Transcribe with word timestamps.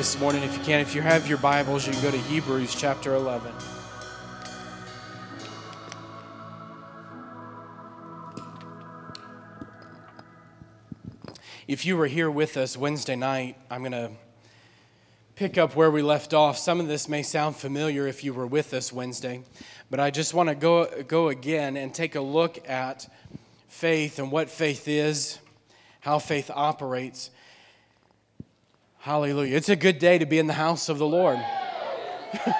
This 0.00 0.18
morning 0.18 0.42
if 0.42 0.56
you 0.56 0.64
can. 0.64 0.80
If 0.80 0.94
you 0.94 1.02
have 1.02 1.28
your 1.28 1.36
Bibles, 1.36 1.86
you 1.86 1.92
can 1.92 2.00
go 2.00 2.10
to 2.10 2.16
Hebrews 2.16 2.74
chapter 2.74 3.14
11. 3.16 3.52
If 11.68 11.84
you 11.84 11.98
were 11.98 12.06
here 12.06 12.30
with 12.30 12.56
us 12.56 12.78
Wednesday 12.78 13.14
night, 13.14 13.58
I'm 13.70 13.80
going 13.80 13.92
to 13.92 14.10
pick 15.34 15.58
up 15.58 15.76
where 15.76 15.90
we 15.90 16.00
left 16.00 16.32
off. 16.32 16.56
Some 16.56 16.80
of 16.80 16.88
this 16.88 17.06
may 17.06 17.22
sound 17.22 17.56
familiar 17.56 18.06
if 18.06 18.24
you 18.24 18.32
were 18.32 18.46
with 18.46 18.72
us 18.72 18.90
Wednesday, 18.90 19.42
but 19.90 20.00
I 20.00 20.10
just 20.10 20.32
want 20.32 20.48
to 20.48 20.54
go, 20.54 20.88
go 21.08 21.28
again 21.28 21.76
and 21.76 21.94
take 21.94 22.14
a 22.14 22.22
look 22.22 22.66
at 22.66 23.06
faith 23.68 24.18
and 24.18 24.32
what 24.32 24.48
faith 24.48 24.88
is, 24.88 25.40
how 26.00 26.18
faith 26.18 26.50
operates. 26.54 27.30
Hallelujah. 29.02 29.56
It's 29.56 29.70
a 29.70 29.76
good 29.76 29.98
day 29.98 30.18
to 30.18 30.26
be 30.26 30.38
in 30.38 30.46
the 30.46 30.52
house 30.52 30.90
of 30.90 30.98
the 30.98 31.06
Lord. 31.06 31.38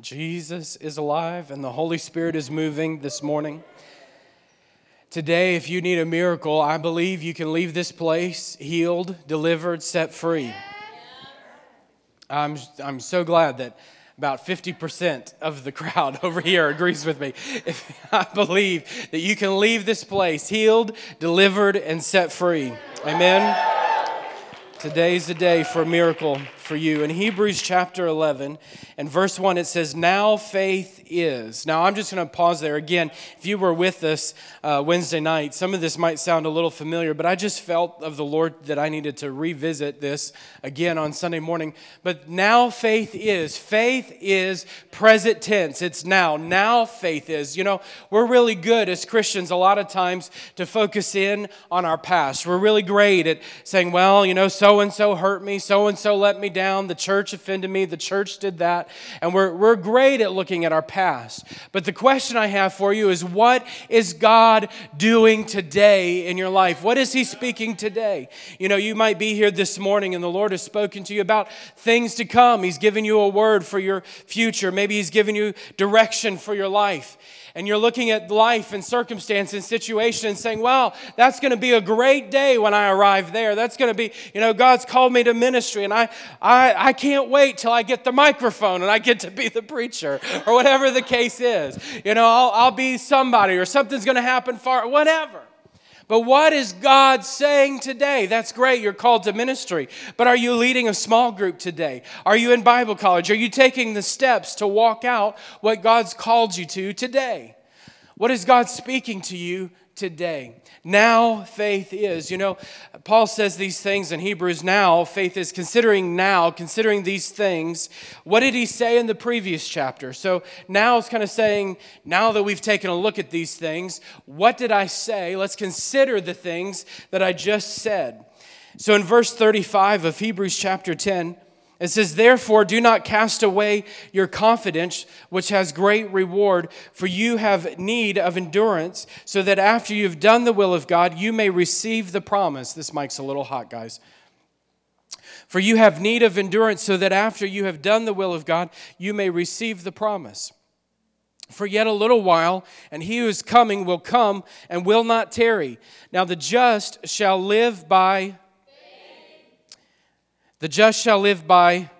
Jesus 0.00 0.76
is 0.76 0.96
alive 0.96 1.50
and 1.50 1.62
the 1.62 1.72
Holy 1.72 1.98
Spirit 1.98 2.34
is 2.34 2.50
moving 2.50 3.00
this 3.00 3.22
morning. 3.22 3.62
Today, 5.10 5.54
if 5.54 5.68
you 5.68 5.82
need 5.82 5.98
a 5.98 6.06
miracle, 6.06 6.62
I 6.62 6.78
believe 6.78 7.22
you 7.22 7.34
can 7.34 7.52
leave 7.52 7.74
this 7.74 7.92
place 7.92 8.56
healed, 8.58 9.16
delivered, 9.28 9.82
set 9.82 10.14
free. 10.14 10.54
I'm, 12.30 12.56
I'm 12.82 13.00
so 13.00 13.22
glad 13.22 13.58
that 13.58 13.78
about 14.16 14.46
50% 14.46 15.34
of 15.42 15.62
the 15.62 15.72
crowd 15.72 16.20
over 16.22 16.40
here 16.40 16.68
agrees 16.68 17.04
with 17.04 17.20
me. 17.20 17.34
If 17.66 18.08
I 18.12 18.26
believe 18.34 19.10
that 19.10 19.20
you 19.20 19.36
can 19.36 19.58
leave 19.58 19.84
this 19.84 20.04
place 20.04 20.48
healed, 20.48 20.96
delivered, 21.18 21.76
and 21.76 22.02
set 22.02 22.32
free. 22.32 22.72
Amen. 23.06 23.54
Today's 24.78 25.26
the 25.26 25.34
day 25.34 25.62
for 25.62 25.82
a 25.82 25.86
miracle 25.86 26.40
for 26.64 26.76
you. 26.76 27.04
In 27.04 27.10
Hebrews 27.10 27.60
chapter 27.60 28.06
11 28.06 28.56
and 28.96 29.08
verse 29.08 29.38
1, 29.38 29.58
it 29.58 29.66
says, 29.66 29.94
Now 29.94 30.38
faith 30.38 31.04
is. 31.10 31.66
Now 31.66 31.84
I'm 31.84 31.94
just 31.94 32.12
going 32.12 32.26
to 32.26 32.32
pause 32.32 32.60
there. 32.60 32.76
Again, 32.76 33.10
if 33.38 33.44
you 33.44 33.58
were 33.58 33.74
with 33.74 34.02
us 34.02 34.34
uh, 34.62 34.82
Wednesday 34.84 35.20
night, 35.20 35.52
some 35.52 35.74
of 35.74 35.82
this 35.82 35.98
might 35.98 36.18
sound 36.18 36.46
a 36.46 36.48
little 36.48 36.70
familiar, 36.70 37.12
but 37.12 37.26
I 37.26 37.34
just 37.36 37.60
felt 37.60 38.02
of 38.02 38.16
the 38.16 38.24
Lord 38.24 38.54
that 38.64 38.78
I 38.78 38.88
needed 38.88 39.18
to 39.18 39.30
revisit 39.30 40.00
this 40.00 40.32
again 40.62 40.96
on 40.96 41.12
Sunday 41.12 41.40
morning. 41.40 41.74
But 42.02 42.30
now 42.30 42.70
faith 42.70 43.14
is. 43.14 43.58
Faith 43.58 44.16
is 44.20 44.64
present 44.90 45.42
tense. 45.42 45.82
It's 45.82 46.04
now. 46.04 46.38
Now 46.38 46.86
faith 46.86 47.28
is. 47.28 47.58
You 47.58 47.64
know, 47.64 47.82
we're 48.08 48.26
really 48.26 48.54
good 48.54 48.88
as 48.88 49.04
Christians 49.04 49.50
a 49.50 49.56
lot 49.56 49.78
of 49.78 49.88
times 49.88 50.30
to 50.56 50.64
focus 50.64 51.14
in 51.14 51.48
on 51.70 51.84
our 51.84 51.98
past. 51.98 52.46
We're 52.46 52.56
really 52.56 52.82
great 52.82 53.26
at 53.26 53.42
saying, 53.64 53.92
well, 53.92 54.24
you 54.24 54.32
know, 54.32 54.48
so 54.48 54.80
and 54.80 54.92
so 54.92 55.14
hurt 55.14 55.44
me, 55.44 55.58
so 55.58 55.88
and 55.88 55.98
so 55.98 56.16
let 56.16 56.40
me 56.40 56.48
down, 56.54 56.86
the 56.86 56.94
church 56.94 57.34
offended 57.34 57.70
me, 57.70 57.84
the 57.84 57.96
church 57.96 58.38
did 58.38 58.58
that. 58.58 58.88
And 59.20 59.34
we're, 59.34 59.54
we're 59.54 59.76
great 59.76 60.20
at 60.20 60.32
looking 60.32 60.64
at 60.64 60.72
our 60.72 60.82
past. 60.82 61.44
But 61.72 61.84
the 61.84 61.92
question 61.92 62.38
I 62.38 62.46
have 62.46 62.72
for 62.72 62.94
you 62.94 63.10
is 63.10 63.22
what 63.22 63.66
is 63.88 64.14
God 64.14 64.68
doing 64.96 65.44
today 65.44 66.26
in 66.26 66.38
your 66.38 66.48
life? 66.48 66.82
What 66.82 66.96
is 66.96 67.12
He 67.12 67.24
speaking 67.24 67.76
today? 67.76 68.28
You 68.58 68.68
know, 68.68 68.76
you 68.76 68.94
might 68.94 69.18
be 69.18 69.34
here 69.34 69.50
this 69.50 69.78
morning 69.78 70.14
and 70.14 70.24
the 70.24 70.30
Lord 70.30 70.52
has 70.52 70.62
spoken 70.62 71.04
to 71.04 71.14
you 71.14 71.20
about 71.20 71.50
things 71.76 72.14
to 72.14 72.24
come. 72.24 72.62
He's 72.62 72.78
given 72.78 73.04
you 73.04 73.20
a 73.20 73.28
word 73.28 73.66
for 73.66 73.78
your 73.78 74.00
future. 74.00 74.72
Maybe 74.72 74.94
He's 74.96 75.10
given 75.10 75.34
you 75.34 75.52
direction 75.76 76.38
for 76.38 76.54
your 76.54 76.68
life 76.68 77.18
and 77.54 77.68
you're 77.68 77.78
looking 77.78 78.10
at 78.10 78.30
life 78.30 78.72
and 78.72 78.84
circumstance 78.84 79.52
and 79.52 79.62
situation 79.62 80.28
and 80.28 80.36
saying, 80.36 80.58
wow, 80.60 80.92
that's 81.16 81.38
going 81.38 81.52
to 81.52 81.56
be 81.56 81.72
a 81.72 81.80
great 81.80 82.30
day 82.30 82.58
when 82.58 82.74
I 82.74 82.90
arrive 82.90 83.32
there. 83.32 83.54
That's 83.54 83.76
going 83.76 83.90
to 83.90 83.96
be, 83.96 84.12
you 84.34 84.40
know, 84.40 84.52
God's 84.52 84.84
called 84.84 85.12
me 85.12 85.22
to 85.22 85.34
ministry 85.34 85.84
and 85.84 85.94
I, 85.94 86.08
I, 86.42 86.74
I 86.76 86.92
can't 86.92 87.28
wait 87.28 87.58
till 87.58 87.72
I 87.72 87.82
get 87.82 88.02
the 88.02 88.12
microphone 88.12 88.82
and 88.82 88.90
I 88.90 88.98
get 88.98 89.20
to 89.20 89.30
be 89.30 89.48
the 89.48 89.62
preacher 89.62 90.20
or 90.46 90.54
whatever 90.54 90.90
the 90.90 91.02
case 91.02 91.40
is. 91.40 91.78
You 92.04 92.14
know, 92.14 92.26
I'll, 92.26 92.50
I'll 92.50 92.70
be 92.72 92.98
somebody 92.98 93.54
or 93.54 93.64
something's 93.64 94.04
going 94.04 94.16
to 94.16 94.22
happen 94.22 94.56
far, 94.56 94.88
whatever. 94.88 95.40
But 96.06 96.20
what 96.20 96.52
is 96.52 96.72
God 96.72 97.24
saying 97.24 97.80
today? 97.80 98.26
That's 98.26 98.52
great. 98.52 98.82
You're 98.82 98.92
called 98.92 99.22
to 99.24 99.32
ministry. 99.32 99.88
But 100.16 100.26
are 100.26 100.36
you 100.36 100.54
leading 100.54 100.88
a 100.88 100.94
small 100.94 101.32
group 101.32 101.58
today? 101.58 102.02
Are 102.26 102.36
you 102.36 102.52
in 102.52 102.62
Bible 102.62 102.94
college? 102.94 103.30
Are 103.30 103.34
you 103.34 103.48
taking 103.48 103.94
the 103.94 104.02
steps 104.02 104.56
to 104.56 104.66
walk 104.66 105.04
out 105.04 105.38
what 105.60 105.82
God's 105.82 106.12
called 106.12 106.56
you 106.56 106.66
to 106.66 106.92
today? 106.92 107.56
What 108.16 108.30
is 108.30 108.44
God 108.44 108.68
speaking 108.68 109.20
to 109.22 109.36
you 109.36 109.70
today? 109.94 110.56
Now 110.82 111.42
faith 111.42 111.92
is. 111.92 112.30
You 112.30 112.38
know, 112.38 112.58
Paul 113.04 113.26
says 113.26 113.56
these 113.56 113.80
things 113.80 114.12
in 114.12 114.20
Hebrews 114.20 114.62
now. 114.62 115.04
Faith 115.04 115.36
is 115.36 115.52
considering 115.52 116.16
now, 116.16 116.50
considering 116.50 117.02
these 117.02 117.30
things. 117.30 117.88
What 118.24 118.40
did 118.40 118.54
he 118.54 118.66
say 118.66 118.98
in 118.98 119.06
the 119.06 119.14
previous 119.14 119.66
chapter? 119.68 120.12
So 120.12 120.42
now 120.68 120.98
it's 120.98 121.08
kind 121.08 121.22
of 121.22 121.30
saying, 121.30 121.76
now 122.04 122.32
that 122.32 122.42
we've 122.42 122.60
taken 122.60 122.90
a 122.90 122.96
look 122.96 123.18
at 123.18 123.30
these 123.30 123.54
things, 123.56 124.00
what 124.26 124.56
did 124.56 124.72
I 124.72 124.86
say? 124.86 125.36
Let's 125.36 125.56
consider 125.56 126.20
the 126.20 126.34
things 126.34 126.84
that 127.10 127.22
I 127.22 127.32
just 127.32 127.76
said. 127.76 128.24
So 128.76 128.94
in 128.94 129.04
verse 129.04 129.32
35 129.32 130.04
of 130.04 130.18
Hebrews 130.18 130.56
chapter 130.56 130.94
10, 130.94 131.36
it 131.80 131.88
says, 131.88 132.14
Therefore, 132.14 132.64
do 132.64 132.80
not 132.80 133.04
cast 133.04 133.42
away 133.42 133.84
your 134.12 134.26
confidence, 134.26 135.06
which 135.28 135.48
has 135.48 135.72
great 135.72 136.10
reward, 136.12 136.68
for 136.92 137.06
you 137.06 137.36
have 137.36 137.78
need 137.78 138.16
of 138.16 138.36
endurance, 138.36 139.06
so 139.24 139.42
that 139.42 139.58
after 139.58 139.92
you've 139.92 140.20
done 140.20 140.44
the 140.44 140.52
will 140.52 140.72
of 140.72 140.86
God, 140.86 141.18
you 141.18 141.32
may 141.32 141.50
receive 141.50 142.12
the 142.12 142.20
promise. 142.20 142.72
This 142.72 142.92
mic's 142.92 143.18
a 143.18 143.22
little 143.22 143.44
hot, 143.44 143.70
guys. 143.70 144.00
For 145.48 145.58
you 145.58 145.76
have 145.76 146.00
need 146.00 146.22
of 146.22 146.38
endurance, 146.38 146.82
so 146.82 146.96
that 146.96 147.12
after 147.12 147.44
you 147.44 147.64
have 147.64 147.82
done 147.82 148.04
the 148.04 148.14
will 148.14 148.32
of 148.32 148.44
God, 148.44 148.70
you 148.96 149.12
may 149.12 149.28
receive 149.28 149.82
the 149.82 149.92
promise. 149.92 150.52
For 151.50 151.66
yet 151.66 151.86
a 151.86 151.92
little 151.92 152.22
while, 152.22 152.64
and 152.90 153.02
he 153.02 153.18
who 153.18 153.28
is 153.28 153.42
coming 153.42 153.84
will 153.84 153.98
come 153.98 154.44
and 154.70 154.86
will 154.86 155.04
not 155.04 155.32
tarry. 155.32 155.78
Now 156.12 156.24
the 156.24 156.36
just 156.36 157.06
shall 157.06 157.38
live 157.38 157.88
by 157.88 158.38
the 160.60 160.68
just 160.68 161.00
shall 161.00 161.20
live 161.20 161.46
by. 161.46 161.90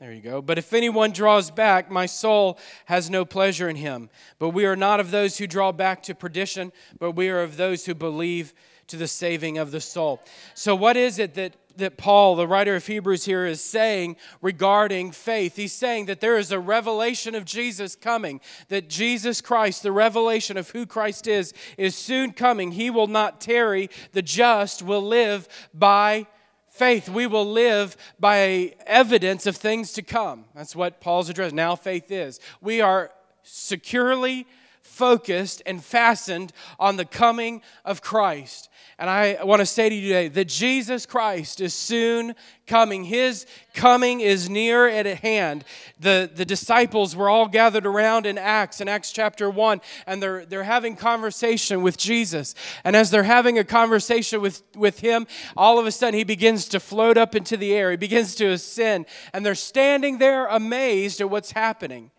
There 0.00 0.14
you 0.14 0.22
go. 0.22 0.40
But 0.40 0.56
if 0.56 0.72
anyone 0.72 1.10
draws 1.10 1.50
back, 1.50 1.90
my 1.90 2.06
soul 2.06 2.58
has 2.86 3.10
no 3.10 3.26
pleasure 3.26 3.68
in 3.68 3.76
him. 3.76 4.08
But 4.38 4.50
we 4.50 4.64
are 4.64 4.76
not 4.76 4.98
of 4.98 5.10
those 5.10 5.36
who 5.36 5.46
draw 5.46 5.72
back 5.72 6.02
to 6.04 6.14
perdition, 6.14 6.72
but 6.98 7.12
we 7.12 7.28
are 7.28 7.42
of 7.42 7.58
those 7.58 7.84
who 7.84 7.94
believe 7.94 8.54
to 8.86 8.96
the 8.96 9.06
saving 9.06 9.58
of 9.58 9.72
the 9.72 9.80
soul. 9.80 10.22
So, 10.54 10.74
what 10.74 10.96
is 10.96 11.18
it 11.18 11.34
that, 11.34 11.54
that 11.76 11.98
Paul, 11.98 12.34
the 12.34 12.48
writer 12.48 12.76
of 12.76 12.86
Hebrews, 12.86 13.26
here 13.26 13.44
is 13.44 13.62
saying 13.62 14.16
regarding 14.40 15.12
faith? 15.12 15.56
He's 15.56 15.74
saying 15.74 16.06
that 16.06 16.20
there 16.20 16.38
is 16.38 16.50
a 16.50 16.58
revelation 16.58 17.34
of 17.34 17.44
Jesus 17.44 17.94
coming, 17.94 18.40
that 18.68 18.88
Jesus 18.88 19.42
Christ, 19.42 19.82
the 19.82 19.92
revelation 19.92 20.56
of 20.56 20.70
who 20.70 20.86
Christ 20.86 21.26
is, 21.26 21.52
is 21.76 21.94
soon 21.94 22.32
coming. 22.32 22.72
He 22.72 22.88
will 22.88 23.06
not 23.06 23.38
tarry, 23.38 23.90
the 24.12 24.22
just 24.22 24.82
will 24.82 25.02
live 25.02 25.46
by 25.74 26.26
faith 26.80 27.10
we 27.10 27.26
will 27.26 27.44
live 27.44 27.94
by 28.18 28.74
evidence 28.86 29.44
of 29.44 29.54
things 29.54 29.92
to 29.92 30.00
come 30.00 30.46
that's 30.54 30.74
what 30.74 30.98
paul's 30.98 31.28
address. 31.28 31.52
now 31.52 31.76
faith 31.76 32.10
is 32.10 32.40
we 32.62 32.80
are 32.80 33.10
securely 33.42 34.46
focused 34.82 35.62
and 35.66 35.82
fastened 35.82 36.52
on 36.78 36.96
the 36.96 37.04
coming 37.04 37.62
of 37.84 38.02
christ 38.02 38.70
and 39.00 39.08
I 39.08 39.42
want 39.44 39.60
to 39.60 39.66
say 39.66 39.88
to 39.88 39.94
you 39.94 40.08
today 40.08 40.28
that 40.28 40.46
Jesus 40.46 41.06
Christ 41.06 41.62
is 41.62 41.72
soon 41.72 42.34
coming. 42.66 43.04
His 43.04 43.46
coming 43.72 44.20
is 44.20 44.50
near 44.50 44.86
at 44.86 45.06
hand. 45.06 45.64
The, 45.98 46.30
the 46.32 46.44
disciples 46.44 47.16
were 47.16 47.30
all 47.30 47.48
gathered 47.48 47.86
around 47.86 48.26
in 48.26 48.36
Acts, 48.36 48.82
in 48.82 48.88
Acts 48.88 49.10
chapter 49.10 49.48
1, 49.48 49.80
and 50.06 50.22
they're, 50.22 50.44
they're 50.44 50.64
having 50.64 50.96
conversation 50.96 51.80
with 51.80 51.96
Jesus. 51.96 52.54
And 52.84 52.94
as 52.94 53.10
they're 53.10 53.22
having 53.22 53.58
a 53.58 53.64
conversation 53.64 54.42
with, 54.42 54.62
with 54.76 55.00
him, 55.00 55.26
all 55.56 55.78
of 55.78 55.86
a 55.86 55.92
sudden 55.92 56.18
he 56.18 56.24
begins 56.24 56.68
to 56.68 56.78
float 56.78 57.16
up 57.16 57.34
into 57.34 57.56
the 57.56 57.72
air. 57.72 57.90
He 57.92 57.96
begins 57.96 58.34
to 58.34 58.50
ascend. 58.50 59.06
And 59.32 59.46
they're 59.46 59.54
standing 59.54 60.18
there 60.18 60.46
amazed 60.46 61.22
at 61.22 61.30
what's 61.30 61.52
happening. 61.52 62.10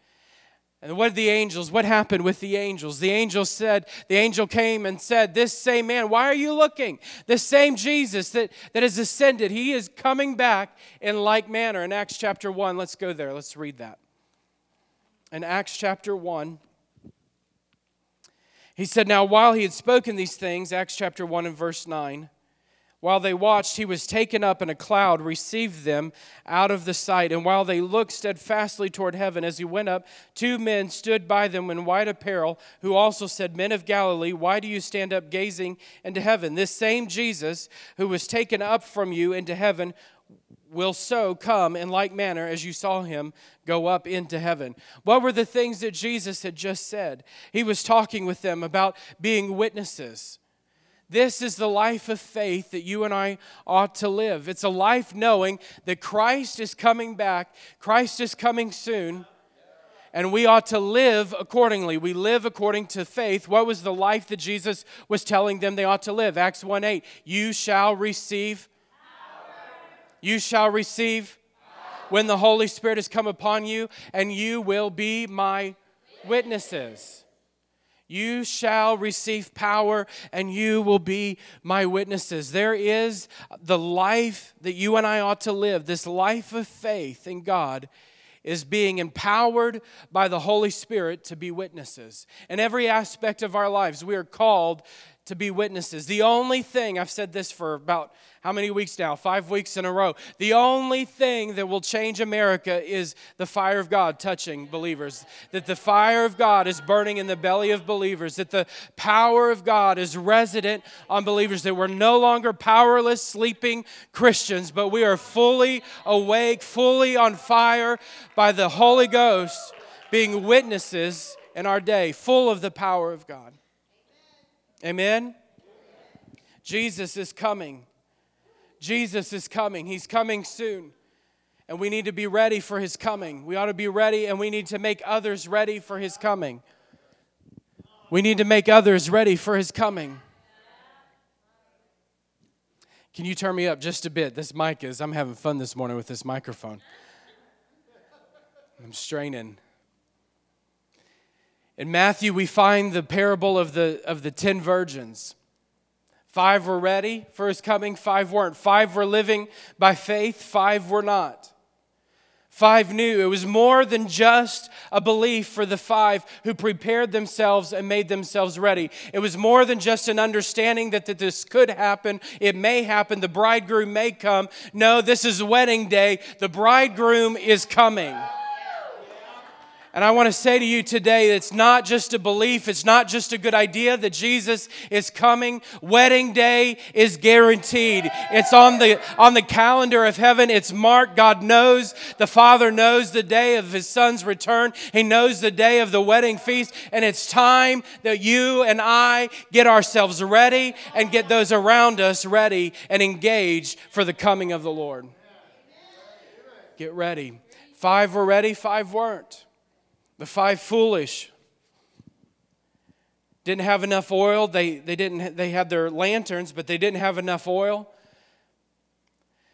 And 0.83 0.97
what 0.97 1.09
did 1.09 1.15
the 1.15 1.29
angels, 1.29 1.71
what 1.71 1.85
happened 1.85 2.23
with 2.23 2.39
the 2.39 2.55
angels? 2.55 2.99
The 2.99 3.11
angel 3.11 3.45
said, 3.45 3.85
the 4.07 4.15
angel 4.15 4.47
came 4.47 4.87
and 4.87 4.99
said, 4.99 5.35
This 5.35 5.55
same 5.55 5.85
man, 5.85 6.09
why 6.09 6.25
are 6.25 6.33
you 6.33 6.53
looking? 6.53 6.97
This 7.27 7.43
same 7.43 7.75
Jesus 7.75 8.31
that, 8.31 8.51
that 8.73 8.81
has 8.81 8.97
ascended, 8.97 9.51
he 9.51 9.73
is 9.73 9.89
coming 9.95 10.35
back 10.35 10.75
in 10.99 11.17
like 11.17 11.47
manner. 11.47 11.83
In 11.83 11.93
Acts 11.93 12.17
chapter 12.17 12.51
1, 12.51 12.77
let's 12.77 12.95
go 12.95 13.13
there. 13.13 13.31
Let's 13.31 13.55
read 13.55 13.77
that. 13.77 13.99
In 15.31 15.43
Acts 15.43 15.77
chapter 15.77 16.15
1, 16.15 16.57
he 18.73 18.85
said, 18.85 19.07
Now 19.07 19.23
while 19.23 19.53
he 19.53 19.61
had 19.61 19.73
spoken 19.73 20.15
these 20.15 20.35
things, 20.35 20.73
Acts 20.73 20.95
chapter 20.95 21.27
1 21.27 21.45
and 21.45 21.55
verse 21.55 21.85
9, 21.85 22.27
while 23.01 23.19
they 23.19 23.33
watched, 23.33 23.77
he 23.77 23.85
was 23.85 24.05
taken 24.05 24.43
up, 24.43 24.61
and 24.61 24.69
a 24.69 24.75
cloud 24.75 25.21
received 25.21 25.83
them 25.83 26.13
out 26.45 26.69
of 26.69 26.85
the 26.85 26.93
sight. 26.93 27.31
And 27.31 27.43
while 27.43 27.65
they 27.65 27.81
looked 27.81 28.11
steadfastly 28.11 28.91
toward 28.91 29.15
heaven 29.15 29.43
as 29.43 29.57
he 29.57 29.65
went 29.65 29.89
up, 29.89 30.05
two 30.35 30.59
men 30.59 30.89
stood 30.89 31.27
by 31.27 31.47
them 31.47 31.71
in 31.71 31.83
white 31.83 32.07
apparel, 32.07 32.59
who 32.81 32.93
also 32.93 33.25
said, 33.25 33.57
Men 33.57 33.71
of 33.71 33.85
Galilee, 33.85 34.33
why 34.33 34.59
do 34.59 34.67
you 34.67 34.79
stand 34.79 35.13
up 35.13 35.31
gazing 35.31 35.77
into 36.03 36.21
heaven? 36.21 36.53
This 36.53 36.69
same 36.69 37.07
Jesus, 37.07 37.69
who 37.97 38.07
was 38.07 38.27
taken 38.27 38.61
up 38.61 38.83
from 38.83 39.11
you 39.11 39.33
into 39.33 39.55
heaven, 39.55 39.95
will 40.71 40.93
so 40.93 41.33
come 41.33 41.75
in 41.75 41.89
like 41.89 42.13
manner 42.13 42.47
as 42.47 42.63
you 42.63 42.71
saw 42.71 43.01
him 43.01 43.33
go 43.65 43.87
up 43.87 44.05
into 44.05 44.39
heaven. 44.39 44.75
What 45.03 45.23
were 45.23 45.31
the 45.31 45.43
things 45.43 45.79
that 45.79 45.91
Jesus 45.91 46.43
had 46.43 46.55
just 46.55 46.87
said? 46.87 47.23
He 47.51 47.63
was 47.63 47.81
talking 47.81 48.27
with 48.27 48.43
them 48.43 48.63
about 48.63 48.95
being 49.19 49.57
witnesses. 49.57 50.37
This 51.11 51.41
is 51.41 51.57
the 51.57 51.67
life 51.67 52.07
of 52.07 52.21
faith 52.21 52.71
that 52.71 52.83
you 52.83 53.03
and 53.03 53.13
I 53.13 53.37
ought 53.67 53.95
to 53.95 54.07
live. 54.07 54.47
It's 54.47 54.63
a 54.63 54.69
life 54.69 55.13
knowing 55.13 55.59
that 55.83 55.99
Christ 55.99 56.57
is 56.61 56.73
coming 56.73 57.15
back, 57.15 57.53
Christ 57.79 58.21
is 58.21 58.33
coming 58.33 58.71
soon, 58.71 59.25
and 60.13 60.31
we 60.31 60.45
ought 60.45 60.67
to 60.67 60.79
live 60.79 61.35
accordingly. 61.37 61.97
We 61.97 62.13
live 62.13 62.45
according 62.45 62.87
to 62.87 63.03
faith. 63.03 63.49
What 63.49 63.65
was 63.65 63.83
the 63.83 63.93
life 63.93 64.27
that 64.27 64.37
Jesus 64.37 64.85
was 65.09 65.25
telling 65.25 65.59
them 65.59 65.75
they 65.75 65.83
ought 65.83 66.03
to 66.03 66.13
live? 66.13 66.37
Acts 66.37 66.63
1 66.63 66.85
8. 66.85 67.03
You 67.25 67.51
shall 67.51 67.93
receive, 67.93 68.69
you 70.21 70.39
shall 70.39 70.69
receive 70.69 71.37
when 72.07 72.27
the 72.27 72.37
Holy 72.37 72.67
Spirit 72.67 72.97
has 72.97 73.09
come 73.09 73.27
upon 73.27 73.65
you, 73.65 73.89
and 74.13 74.31
you 74.31 74.61
will 74.61 74.89
be 74.89 75.27
my 75.27 75.75
witnesses. 76.25 77.25
You 78.11 78.43
shall 78.43 78.97
receive 78.97 79.53
power 79.53 80.05
and 80.33 80.53
you 80.53 80.81
will 80.81 80.99
be 80.99 81.37
my 81.63 81.85
witnesses. 81.85 82.51
There 82.51 82.73
is 82.73 83.29
the 83.63 83.79
life 83.79 84.53
that 84.61 84.73
you 84.73 84.97
and 84.97 85.07
I 85.07 85.21
ought 85.21 85.41
to 85.41 85.53
live, 85.53 85.85
this 85.85 86.05
life 86.05 86.51
of 86.51 86.67
faith 86.67 87.25
in 87.25 87.41
God 87.41 87.87
is 88.43 88.63
being 88.63 88.97
empowered 88.97 89.81
by 90.11 90.27
the 90.27 90.39
Holy 90.39 90.71
Spirit 90.71 91.23
to 91.25 91.35
be 91.35 91.51
witnesses. 91.51 92.25
In 92.49 92.59
every 92.59 92.89
aspect 92.89 93.43
of 93.43 93.55
our 93.55 93.69
lives, 93.69 94.03
we 94.03 94.15
are 94.15 94.23
called 94.23 94.81
to 95.25 95.35
be 95.35 95.51
witnesses. 95.51 96.07
The 96.07 96.23
only 96.23 96.63
thing, 96.63 96.97
I've 96.97 97.09
said 97.09 97.31
this 97.31 97.51
for 97.51 97.75
about 97.75 98.11
how 98.41 98.51
many 98.51 98.71
weeks 98.71 98.97
now? 98.97 99.15
Five 99.15 99.51
weeks 99.51 99.77
in 99.77 99.85
a 99.85 99.91
row. 99.91 100.15
The 100.39 100.53
only 100.53 101.05
thing 101.05 101.55
that 101.55 101.69
will 101.69 101.79
change 101.79 102.19
America 102.19 102.83
is 102.83 103.13
the 103.37 103.45
fire 103.45 103.79
of 103.79 103.87
God 103.87 104.19
touching 104.19 104.65
believers. 104.65 105.23
That 105.51 105.67
the 105.67 105.75
fire 105.75 106.25
of 106.25 106.39
God 106.39 106.67
is 106.67 106.81
burning 106.81 107.17
in 107.17 107.27
the 107.27 107.35
belly 107.35 107.69
of 107.69 107.85
believers. 107.85 108.37
That 108.37 108.49
the 108.49 108.65
power 108.95 109.51
of 109.51 109.63
God 109.63 109.99
is 109.99 110.17
resident 110.17 110.83
on 111.07 111.23
believers. 111.23 111.61
That 111.61 111.75
we're 111.75 111.85
no 111.85 112.19
longer 112.19 112.51
powerless, 112.51 113.21
sleeping 113.21 113.85
Christians, 114.11 114.71
but 114.71 114.87
we 114.87 115.03
are 115.03 115.17
fully 115.17 115.83
awake, 116.03 116.63
fully 116.63 117.15
on 117.15 117.35
fire 117.35 117.99
by 118.35 118.53
the 118.53 118.69
Holy 118.69 119.07
Ghost, 119.07 119.71
being 120.09 120.43
witnesses 120.43 121.37
in 121.55 121.67
our 121.67 121.79
day, 121.79 122.11
full 122.11 122.49
of 122.49 122.61
the 122.61 122.71
power 122.71 123.13
of 123.13 123.27
God. 123.27 123.53
Amen? 124.83 125.35
Jesus 126.63 127.17
is 127.17 127.33
coming. 127.33 127.85
Jesus 128.79 129.31
is 129.33 129.47
coming. 129.47 129.85
He's 129.85 130.07
coming 130.07 130.43
soon. 130.43 130.91
And 131.67 131.79
we 131.79 131.89
need 131.89 132.05
to 132.05 132.11
be 132.11 132.27
ready 132.27 132.59
for 132.59 132.79
his 132.79 132.97
coming. 132.97 133.45
We 133.45 133.55
ought 133.55 133.67
to 133.67 133.73
be 133.73 133.87
ready 133.87 134.25
and 134.25 134.39
we 134.39 134.49
need 134.49 134.67
to 134.67 134.79
make 134.79 135.01
others 135.05 135.47
ready 135.47 135.79
for 135.79 135.99
his 135.99 136.17
coming. 136.17 136.61
We 138.09 138.21
need 138.21 138.39
to 138.39 138.43
make 138.43 138.67
others 138.67 139.09
ready 139.09 139.35
for 139.35 139.55
his 139.55 139.71
coming. 139.71 140.19
Can 143.13 143.25
you 143.25 143.35
turn 143.35 143.55
me 143.55 143.67
up 143.67 143.79
just 143.79 144.05
a 144.05 144.09
bit? 144.09 144.35
This 144.35 144.53
mic 144.53 144.83
is, 144.83 144.99
I'm 144.99 145.11
having 145.11 145.35
fun 145.35 145.57
this 145.57 145.75
morning 145.75 145.95
with 145.95 146.07
this 146.07 146.25
microphone. 146.25 146.81
I'm 148.83 148.93
straining. 148.93 149.57
In 151.81 151.89
Matthew, 151.89 152.31
we 152.31 152.45
find 152.45 152.93
the 152.93 153.01
parable 153.01 153.57
of 153.57 153.73
the, 153.73 154.03
of 154.05 154.21
the 154.21 154.29
ten 154.29 154.61
virgins. 154.61 155.33
Five 156.27 156.67
were 156.67 156.77
ready 156.77 157.25
for 157.33 157.47
his 157.47 157.59
coming, 157.59 157.95
five 157.95 158.31
weren't. 158.31 158.55
Five 158.55 158.95
were 158.95 159.03
living 159.03 159.47
by 159.79 159.95
faith, 159.95 160.39
five 160.39 160.91
were 160.91 161.01
not. 161.01 161.51
Five 162.51 162.93
knew 162.93 163.19
it 163.19 163.25
was 163.25 163.47
more 163.47 163.83
than 163.83 164.07
just 164.07 164.69
a 164.91 165.01
belief 165.01 165.47
for 165.47 165.65
the 165.65 165.75
five 165.75 166.23
who 166.43 166.53
prepared 166.53 167.11
themselves 167.11 167.73
and 167.73 167.89
made 167.89 168.09
themselves 168.09 168.59
ready. 168.59 168.91
It 169.11 169.17
was 169.17 169.35
more 169.35 169.65
than 169.65 169.79
just 169.79 170.07
an 170.07 170.19
understanding 170.19 170.91
that, 170.91 171.07
that 171.07 171.17
this 171.17 171.43
could 171.43 171.71
happen, 171.71 172.21
it 172.39 172.55
may 172.55 172.83
happen, 172.83 173.21
the 173.21 173.27
bridegroom 173.27 173.91
may 173.91 174.11
come. 174.11 174.49
No, 174.71 175.01
this 175.01 175.25
is 175.25 175.41
wedding 175.41 175.89
day. 175.89 176.19
The 176.37 176.47
bridegroom 176.47 177.37
is 177.37 177.65
coming. 177.65 178.15
And 179.93 180.05
I 180.05 180.11
want 180.11 180.27
to 180.27 180.33
say 180.33 180.57
to 180.57 180.63
you 180.63 180.83
today, 180.83 181.35
it's 181.35 181.51
not 181.51 181.83
just 181.83 182.13
a 182.13 182.19
belief, 182.19 182.69
it's 182.69 182.85
not 182.85 183.09
just 183.09 183.33
a 183.33 183.37
good 183.37 183.53
idea 183.53 183.97
that 183.97 184.13
Jesus 184.13 184.69
is 184.89 185.09
coming. 185.09 185.61
Wedding 185.81 186.31
day 186.31 186.77
is 186.93 187.17
guaranteed. 187.17 188.09
It's 188.31 188.53
on 188.53 188.79
the 188.79 189.01
on 189.17 189.33
the 189.33 189.41
calendar 189.41 190.05
of 190.05 190.15
heaven. 190.15 190.49
It's 190.49 190.71
marked. 190.71 191.17
God 191.17 191.43
knows, 191.43 191.93
the 192.17 192.27
Father 192.27 192.71
knows 192.71 193.11
the 193.11 193.21
day 193.21 193.57
of 193.57 193.73
his 193.73 193.87
son's 193.87 194.23
return. 194.23 194.71
He 194.93 195.03
knows 195.03 195.41
the 195.41 195.51
day 195.51 195.81
of 195.81 195.91
the 195.91 196.01
wedding 196.01 196.37
feast, 196.37 196.73
and 196.93 197.03
it's 197.03 197.29
time 197.29 197.83
that 198.03 198.21
you 198.21 198.63
and 198.63 198.79
I 198.81 199.27
get 199.51 199.67
ourselves 199.67 200.23
ready 200.23 200.73
and 200.95 201.11
get 201.11 201.27
those 201.27 201.51
around 201.51 201.99
us 201.99 202.25
ready 202.25 202.73
and 202.89 203.01
engaged 203.01 203.77
for 203.89 204.05
the 204.05 204.13
coming 204.13 204.53
of 204.53 204.63
the 204.63 204.71
Lord. 204.71 205.05
Get 206.77 206.93
ready. 206.93 207.41
Five 207.75 208.15
were 208.15 208.25
ready, 208.25 208.53
five 208.53 208.93
weren't. 208.93 209.45
The 210.21 210.27
five 210.27 210.61
foolish 210.61 211.31
didn't 213.43 213.63
have 213.63 213.83
enough 213.83 214.11
oil. 214.11 214.47
They, 214.47 214.77
they, 214.77 214.95
didn't, 214.95 215.35
they 215.35 215.49
had 215.49 215.71
their 215.71 215.89
lanterns, 215.89 216.51
but 216.51 216.67
they 216.67 216.77
didn't 216.77 216.99
have 216.99 217.17
enough 217.17 217.47
oil. 217.47 217.91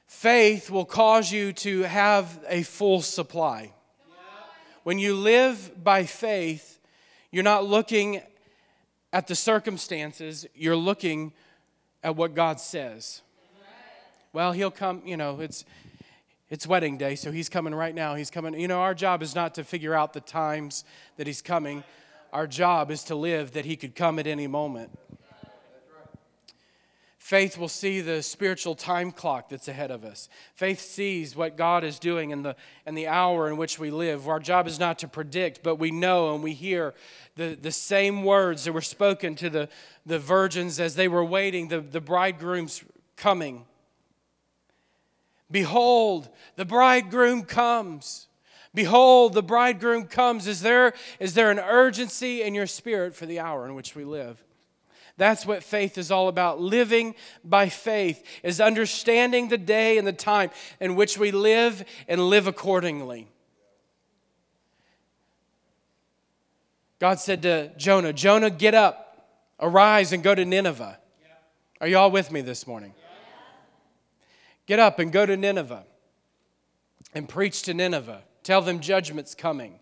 Faith 0.07 0.69
will 0.69 0.83
cause 0.83 1.31
you 1.31 1.53
to 1.53 1.83
have 1.83 2.43
a 2.49 2.63
full 2.63 3.01
supply. 3.01 3.71
When 4.83 4.99
you 4.99 5.13
live 5.15 5.71
by 5.81 6.03
faith, 6.03 6.81
you're 7.31 7.45
not 7.45 7.63
looking 7.63 8.21
at 9.13 9.27
the 9.27 9.35
circumstances, 9.35 10.45
you're 10.53 10.75
looking 10.75 11.31
at 12.03 12.17
what 12.17 12.35
God 12.35 12.59
says. 12.59 13.21
Well, 14.33 14.51
he'll 14.51 14.69
come, 14.69 15.01
you 15.05 15.15
know, 15.15 15.39
it's 15.39 15.63
it's 16.49 16.65
wedding 16.65 16.97
day, 16.97 17.15
so 17.15 17.31
he's 17.31 17.49
coming 17.49 17.75
right 17.75 17.93
now. 17.93 18.15
He's 18.15 18.31
coming. 18.31 18.59
You 18.59 18.67
know, 18.67 18.79
our 18.79 18.93
job 18.93 19.21
is 19.21 19.35
not 19.35 19.55
to 19.55 19.63
figure 19.63 19.93
out 19.93 20.13
the 20.13 20.21
times 20.21 20.85
that 21.17 21.27
he's 21.27 21.41
coming. 21.41 21.83
Our 22.31 22.47
job 22.47 22.91
is 22.91 23.03
to 23.05 23.15
live 23.15 23.51
that 23.53 23.65
he 23.65 23.75
could 23.75 23.95
come 23.95 24.17
at 24.19 24.27
any 24.27 24.47
moment. 24.47 24.91
Faith 27.27 27.57
will 27.57 27.67
see 27.67 27.99
the 27.99 28.23
spiritual 28.23 28.73
time 28.73 29.11
clock 29.11 29.49
that's 29.49 29.67
ahead 29.67 29.91
of 29.91 30.05
us. 30.05 30.29
Faith 30.53 30.79
sees 30.79 31.35
what 31.35 31.57
God 31.57 31.83
is 31.83 31.99
doing 31.99 32.29
in 32.29 32.41
the, 32.41 32.55
in 32.85 32.95
the 32.95 33.07
hour 33.07 33.49
in 33.49 33.57
which 33.57 33.77
we 33.77 33.91
live. 33.91 34.29
Our 34.29 34.39
job 34.39 34.65
is 34.65 34.79
not 34.79 34.99
to 34.99 35.09
predict, 35.09 35.61
but 35.61 35.75
we 35.75 35.91
know 35.91 36.33
and 36.33 36.41
we 36.41 36.53
hear 36.53 36.93
the, 37.35 37.57
the 37.61 37.73
same 37.73 38.23
words 38.23 38.63
that 38.63 38.71
were 38.71 38.79
spoken 38.79 39.35
to 39.35 39.49
the, 39.49 39.67
the 40.05 40.19
virgins 40.19 40.79
as 40.79 40.95
they 40.95 41.09
were 41.09 41.25
waiting, 41.25 41.67
the, 41.67 41.81
the 41.81 41.99
bridegroom's 41.99 42.85
coming. 43.17 43.65
Behold, 45.49 46.29
the 46.55 46.65
bridegroom 46.65 47.43
comes. 47.43 48.27
Behold, 48.73 49.33
the 49.33 49.43
bridegroom 49.43 50.05
comes. 50.05 50.45
Is 50.45 50.61
there, 50.61 50.93
is 51.19 51.33
there 51.33 51.51
an 51.51 51.59
urgency 51.59 52.41
in 52.41 52.53
your 52.53 52.67
spirit 52.67 53.15
for 53.15 53.25
the 53.25 53.39
hour 53.39 53.65
in 53.65 53.73
which 53.73 53.95
we 53.95 54.03
live? 54.03 54.43
That's 55.17 55.47
what 55.47 55.63
faith 55.63 55.97
is 55.97 56.11
all 56.11 56.27
about. 56.27 56.61
Living 56.61 57.15
by 57.43 57.69
faith 57.69 58.23
is 58.43 58.61
understanding 58.61 59.47
the 59.47 59.57
day 59.57 59.97
and 59.97 60.05
the 60.05 60.13
time 60.13 60.51
in 60.79 60.95
which 60.95 61.17
we 61.17 61.31
live 61.31 61.83
and 62.07 62.29
live 62.29 62.45
accordingly. 62.45 63.27
God 66.99 67.19
said 67.19 67.41
to 67.43 67.71
Jonah, 67.77 68.13
Jonah, 68.13 68.49
get 68.49 68.75
up, 68.75 69.27
arise, 69.59 70.13
and 70.13 70.23
go 70.23 70.35
to 70.35 70.45
Nineveh. 70.45 70.99
Are 71.81 71.87
you 71.87 71.97
all 71.97 72.11
with 72.11 72.31
me 72.31 72.41
this 72.41 72.67
morning? 72.67 72.93
Get 74.67 74.79
up 74.79 74.99
and 74.99 75.11
go 75.11 75.25
to 75.25 75.35
Nineveh 75.35 75.85
and 77.13 77.27
preach 77.27 77.63
to 77.63 77.73
Nineveh. 77.73 78.21
Tell 78.43 78.61
them 78.61 78.79
judgment's 78.79 79.33
coming. 79.33 79.79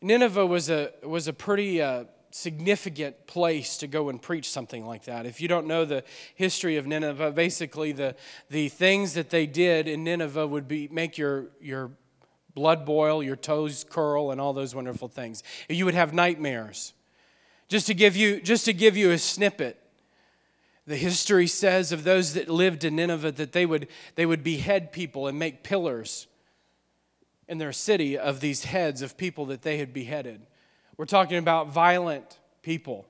Nineveh 0.00 0.46
was 0.46 0.70
a, 0.70 0.92
was 1.02 1.26
a 1.26 1.32
pretty 1.32 1.82
uh, 1.82 2.04
significant 2.30 3.26
place 3.26 3.78
to 3.78 3.86
go 3.86 4.10
and 4.10 4.20
preach 4.20 4.50
something 4.50 4.86
like 4.86 5.04
that. 5.04 5.26
If 5.26 5.40
you 5.40 5.48
don't 5.48 5.66
know 5.66 5.84
the 5.84 6.04
history 6.34 6.76
of 6.76 6.86
Nineveh, 6.86 7.32
basically 7.32 7.92
the, 7.92 8.14
the 8.50 8.68
things 8.68 9.14
that 9.14 9.30
they 9.30 9.46
did 9.46 9.88
in 9.88 10.04
Nineveh 10.04 10.46
would 10.46 10.68
be 10.68 10.88
make 10.88 11.18
your, 11.18 11.46
your 11.60 11.90
blood 12.54 12.84
boil, 12.84 13.22
your 13.22 13.36
toes 13.36 13.84
curl, 13.88 14.30
and 14.30 14.40
all 14.40 14.52
those 14.52 14.74
wonderful 14.74 15.08
things. 15.08 15.42
You 15.68 15.86
would 15.86 15.94
have 15.94 16.12
nightmares. 16.12 16.92
Just 17.68 17.86
to 17.86 17.94
give 17.94 18.16
you, 18.16 18.40
just 18.40 18.66
to 18.66 18.72
give 18.72 18.96
you 18.96 19.10
a 19.10 19.18
snippet, 19.18 19.78
the 20.88 20.96
history 20.96 21.46
says 21.46 21.92
of 21.92 22.02
those 22.02 22.34
that 22.34 22.48
lived 22.48 22.82
in 22.82 22.96
Nineveh 22.96 23.32
that 23.32 23.52
they 23.52 23.66
would, 23.66 23.88
they 24.14 24.24
would 24.24 24.42
behead 24.42 24.90
people 24.90 25.26
and 25.26 25.38
make 25.38 25.62
pillars 25.62 26.26
in 27.46 27.58
their 27.58 27.72
city 27.72 28.16
of 28.16 28.40
these 28.40 28.64
heads 28.64 29.02
of 29.02 29.16
people 29.16 29.46
that 29.46 29.62
they 29.62 29.76
had 29.76 29.92
beheaded. 29.92 30.40
We're 30.96 31.04
talking 31.04 31.36
about 31.36 31.68
violent 31.68 32.38
people. 32.62 33.06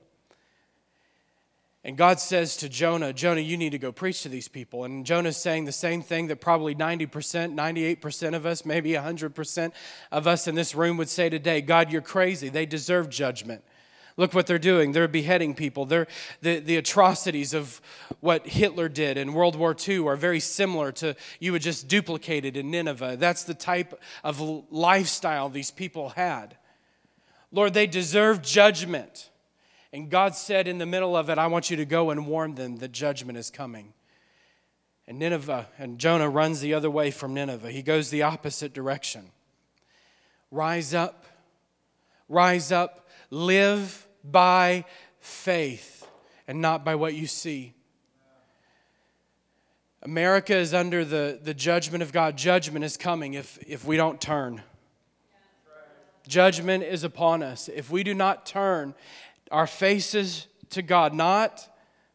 And 1.85 1.95
God 1.95 2.19
says 2.19 2.57
to 2.57 2.67
Jonah, 2.67 3.13
Jonah, 3.13 3.39
you 3.39 3.55
need 3.55 3.71
to 3.71 3.79
go 3.79 3.93
preach 3.93 4.23
to 4.23 4.29
these 4.29 4.49
people. 4.49 4.83
And 4.83 5.05
Jonah's 5.05 5.37
saying 5.37 5.63
the 5.63 5.71
same 5.71 6.01
thing 6.01 6.27
that 6.27 6.41
probably 6.41 6.75
90%, 6.75 7.55
98% 7.55 8.35
of 8.35 8.45
us, 8.45 8.65
maybe 8.65 8.91
100% 8.91 9.71
of 10.11 10.27
us 10.27 10.47
in 10.47 10.55
this 10.55 10.75
room 10.75 10.97
would 10.97 11.07
say 11.07 11.29
today 11.29 11.61
God, 11.61 11.91
you're 11.91 12.01
crazy. 12.01 12.49
They 12.49 12.65
deserve 12.65 13.09
judgment. 13.09 13.63
Look 14.17 14.33
what 14.33 14.47
they're 14.47 14.59
doing. 14.59 14.91
They're 14.91 15.07
beheading 15.07 15.55
people. 15.55 15.85
They're, 15.85 16.07
the, 16.41 16.59
the 16.59 16.77
atrocities 16.77 17.53
of 17.53 17.81
what 18.19 18.47
Hitler 18.47 18.89
did 18.89 19.17
in 19.17 19.33
World 19.33 19.55
War 19.55 19.75
II 19.87 20.07
are 20.07 20.15
very 20.15 20.39
similar 20.39 20.91
to 20.93 21.15
you 21.39 21.51
would 21.51 21.61
just 21.61 21.87
duplicate 21.87 22.45
it 22.45 22.57
in 22.57 22.71
Nineveh. 22.71 23.17
That's 23.17 23.43
the 23.43 23.53
type 23.53 23.99
of 24.23 24.41
lifestyle 24.71 25.49
these 25.49 25.71
people 25.71 26.09
had. 26.09 26.57
Lord, 27.51 27.73
they 27.73 27.87
deserve 27.87 28.41
judgment. 28.41 29.29
And 29.91 30.09
God 30.09 30.35
said 30.35 30.67
in 30.67 30.77
the 30.77 30.85
middle 30.85 31.15
of 31.15 31.29
it, 31.29 31.37
I 31.37 31.47
want 31.47 31.69
you 31.71 31.77
to 31.77 31.85
go 31.85 32.11
and 32.11 32.27
warn 32.27 32.55
them 32.55 32.77
that 32.77 32.91
judgment 32.91 33.37
is 33.37 33.49
coming. 33.49 33.93
And 35.07 35.17
Nineveh, 35.17 35.67
and 35.79 35.97
Jonah 35.97 36.29
runs 36.29 36.61
the 36.61 36.75
other 36.75 36.91
way 36.91 37.09
from 37.09 37.33
Nineveh. 37.33 37.71
He 37.71 37.81
goes 37.81 38.11
the 38.11 38.21
opposite 38.21 38.73
direction. 38.73 39.31
Rise 40.51 40.93
up, 40.93 41.25
rise 42.27 42.71
up, 42.71 43.07
live 43.29 44.07
by 44.23 44.85
faith 45.19 46.07
and 46.47 46.61
not 46.61 46.83
by 46.83 46.95
what 46.95 47.13
you 47.13 47.27
see. 47.27 47.73
America 50.01 50.55
is 50.55 50.73
under 50.73 51.03
the, 51.03 51.39
the 51.41 51.53
judgment 51.53 52.01
of 52.01 52.13
God. 52.13 52.37
Judgment 52.37 52.85
is 52.85 52.95
coming 52.95 53.33
if, 53.33 53.59
if 53.67 53.85
we 53.85 53.97
don't 53.97 54.21
turn. 54.21 54.61
Judgment 56.27 56.83
is 56.83 57.03
upon 57.03 57.43
us. 57.43 57.67
If 57.67 57.89
we 57.89 58.03
do 58.03 58.13
not 58.13 58.45
turn 58.45 58.93
our 59.51 59.67
faces 59.67 60.47
to 60.69 60.81
God, 60.81 61.13
not 61.13 61.67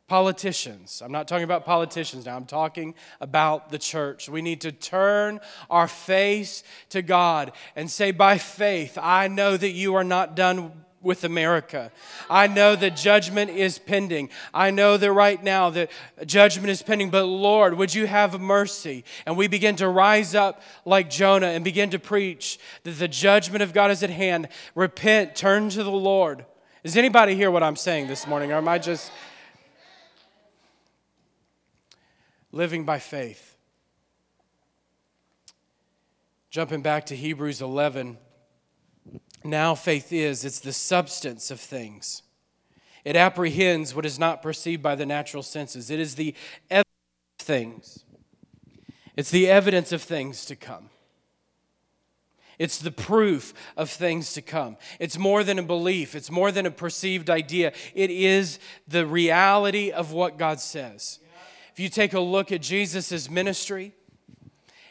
politicians. 0.07 1.03
I'm 1.05 1.13
not 1.13 1.27
talking 1.27 1.45
about 1.45 1.65
politicians 1.65 2.27
now. 2.27 2.37
I'm 2.37 2.45
talking 2.45 2.95
about 3.21 3.71
the 3.71 3.79
church. 3.79 4.29
We 4.29 4.43
need 4.43 4.61
to 4.63 4.73
turn 4.73 5.41
our 5.71 5.89
face 5.89 6.63
to 6.91 7.03
God 7.03 7.53
and 7.75 7.91
say, 7.91 8.11
by 8.11 8.39
faith, 8.39 8.99
I 9.01 9.29
know 9.29 9.57
that 9.57 9.71
you 9.71 9.95
are 9.95 10.05
not 10.05 10.37
done 10.37 10.84
with 11.05 11.25
America. 11.25 11.93
I 12.29 12.47
know 12.47 12.75
that 12.75 12.97
judgment 12.97 13.51
is 13.51 13.79
pending. 13.79 14.31
I 14.53 14.71
know 14.71 14.97
that 14.97 15.13
right 15.13 15.43
now 15.43 15.71
that 15.71 15.91
judgment 16.25 16.71
is 16.71 16.83
pending, 16.83 17.11
but 17.11 17.25
Lord, 17.25 17.75
would 17.75 17.95
you 17.95 18.07
have 18.07 18.41
mercy? 18.41 19.05
And 19.27 19.37
we 19.37 19.47
begin 19.47 19.77
to 19.77 19.89
rise 19.89 20.35
up 20.35 20.63
like 20.85 21.11
Jonah 21.11 21.49
and 21.49 21.65
begin 21.65 21.91
to 21.91 21.99
preach 21.99 22.59
that 22.83 22.93
the 22.93 23.09
judgment 23.09 23.63
of 23.63 23.73
God 23.73 23.91
is 23.91 24.03
at 24.03 24.11
hand. 24.11 24.49
Repent, 24.75 25.37
turn 25.37 25.69
to 25.71 25.85
the 25.85 25.91
Lord. 25.91 26.45
Does 26.83 26.97
anybody 26.97 27.35
hear 27.35 27.51
what 27.51 27.63
I'm 27.63 27.77
saying 27.77 28.09
this 28.09 28.27
morning? 28.27 28.53
Or 28.53 28.57
am 28.57 28.69
I 28.69 28.79
just 28.79 29.13
living 32.53 32.85
by 32.85 32.99
faith? 32.99 33.57
Jumping 36.51 36.83
back 36.83 37.07
to 37.07 37.17
Hebrews 37.17 37.61
11 37.61 38.17
now, 39.45 39.75
faith 39.75 40.13
is 40.13 40.45
it's 40.45 40.61
the 40.61 40.73
substance 40.73 41.51
of 41.51 41.61
things. 41.61 42.23
It 43.05 43.15
apprehends 43.17 43.95
what 43.95 44.07
is 44.07 44.19
not 44.19 44.41
perceived 44.41 44.83
by 44.83 44.95
the 44.95 45.05
natural 45.05 45.43
senses. 45.43 45.91
It 45.91 46.01
is 46.01 46.15
the 46.15 46.35
evidence 46.71 46.89
of 47.39 47.47
things. 47.47 48.05
It's 49.17 49.31
the 49.31 49.49
evidence 49.49 49.93
of 49.93 50.03
things 50.03 50.47
to 50.47 50.57
come. 50.57 50.89
It's 52.59 52.79
the 52.79 52.91
proof 52.91 53.53
of 53.77 53.91
things 53.91 54.33
to 54.35 54.43
come. 54.43 54.77
It's 54.99 55.19
more 55.19 55.45
than 55.45 55.59
a 55.59 55.63
belief, 55.63 56.15
it's 56.15 56.31
more 56.31 56.51
than 56.51 56.67
a 56.67 56.71
perceived 56.71 57.29
idea. 57.29 57.73
It 57.95 58.11
is 58.11 58.59
the 58.89 59.07
reality 59.07 59.91
of 59.91 60.13
what 60.13 60.39
God 60.39 60.61
says. 60.61 61.19
If 61.73 61.81
you 61.81 61.89
take 61.89 62.15
a 62.15 62.21
look 62.21 62.53
at 62.53 62.63
Jesus' 62.63 63.29
ministry, 63.29 63.93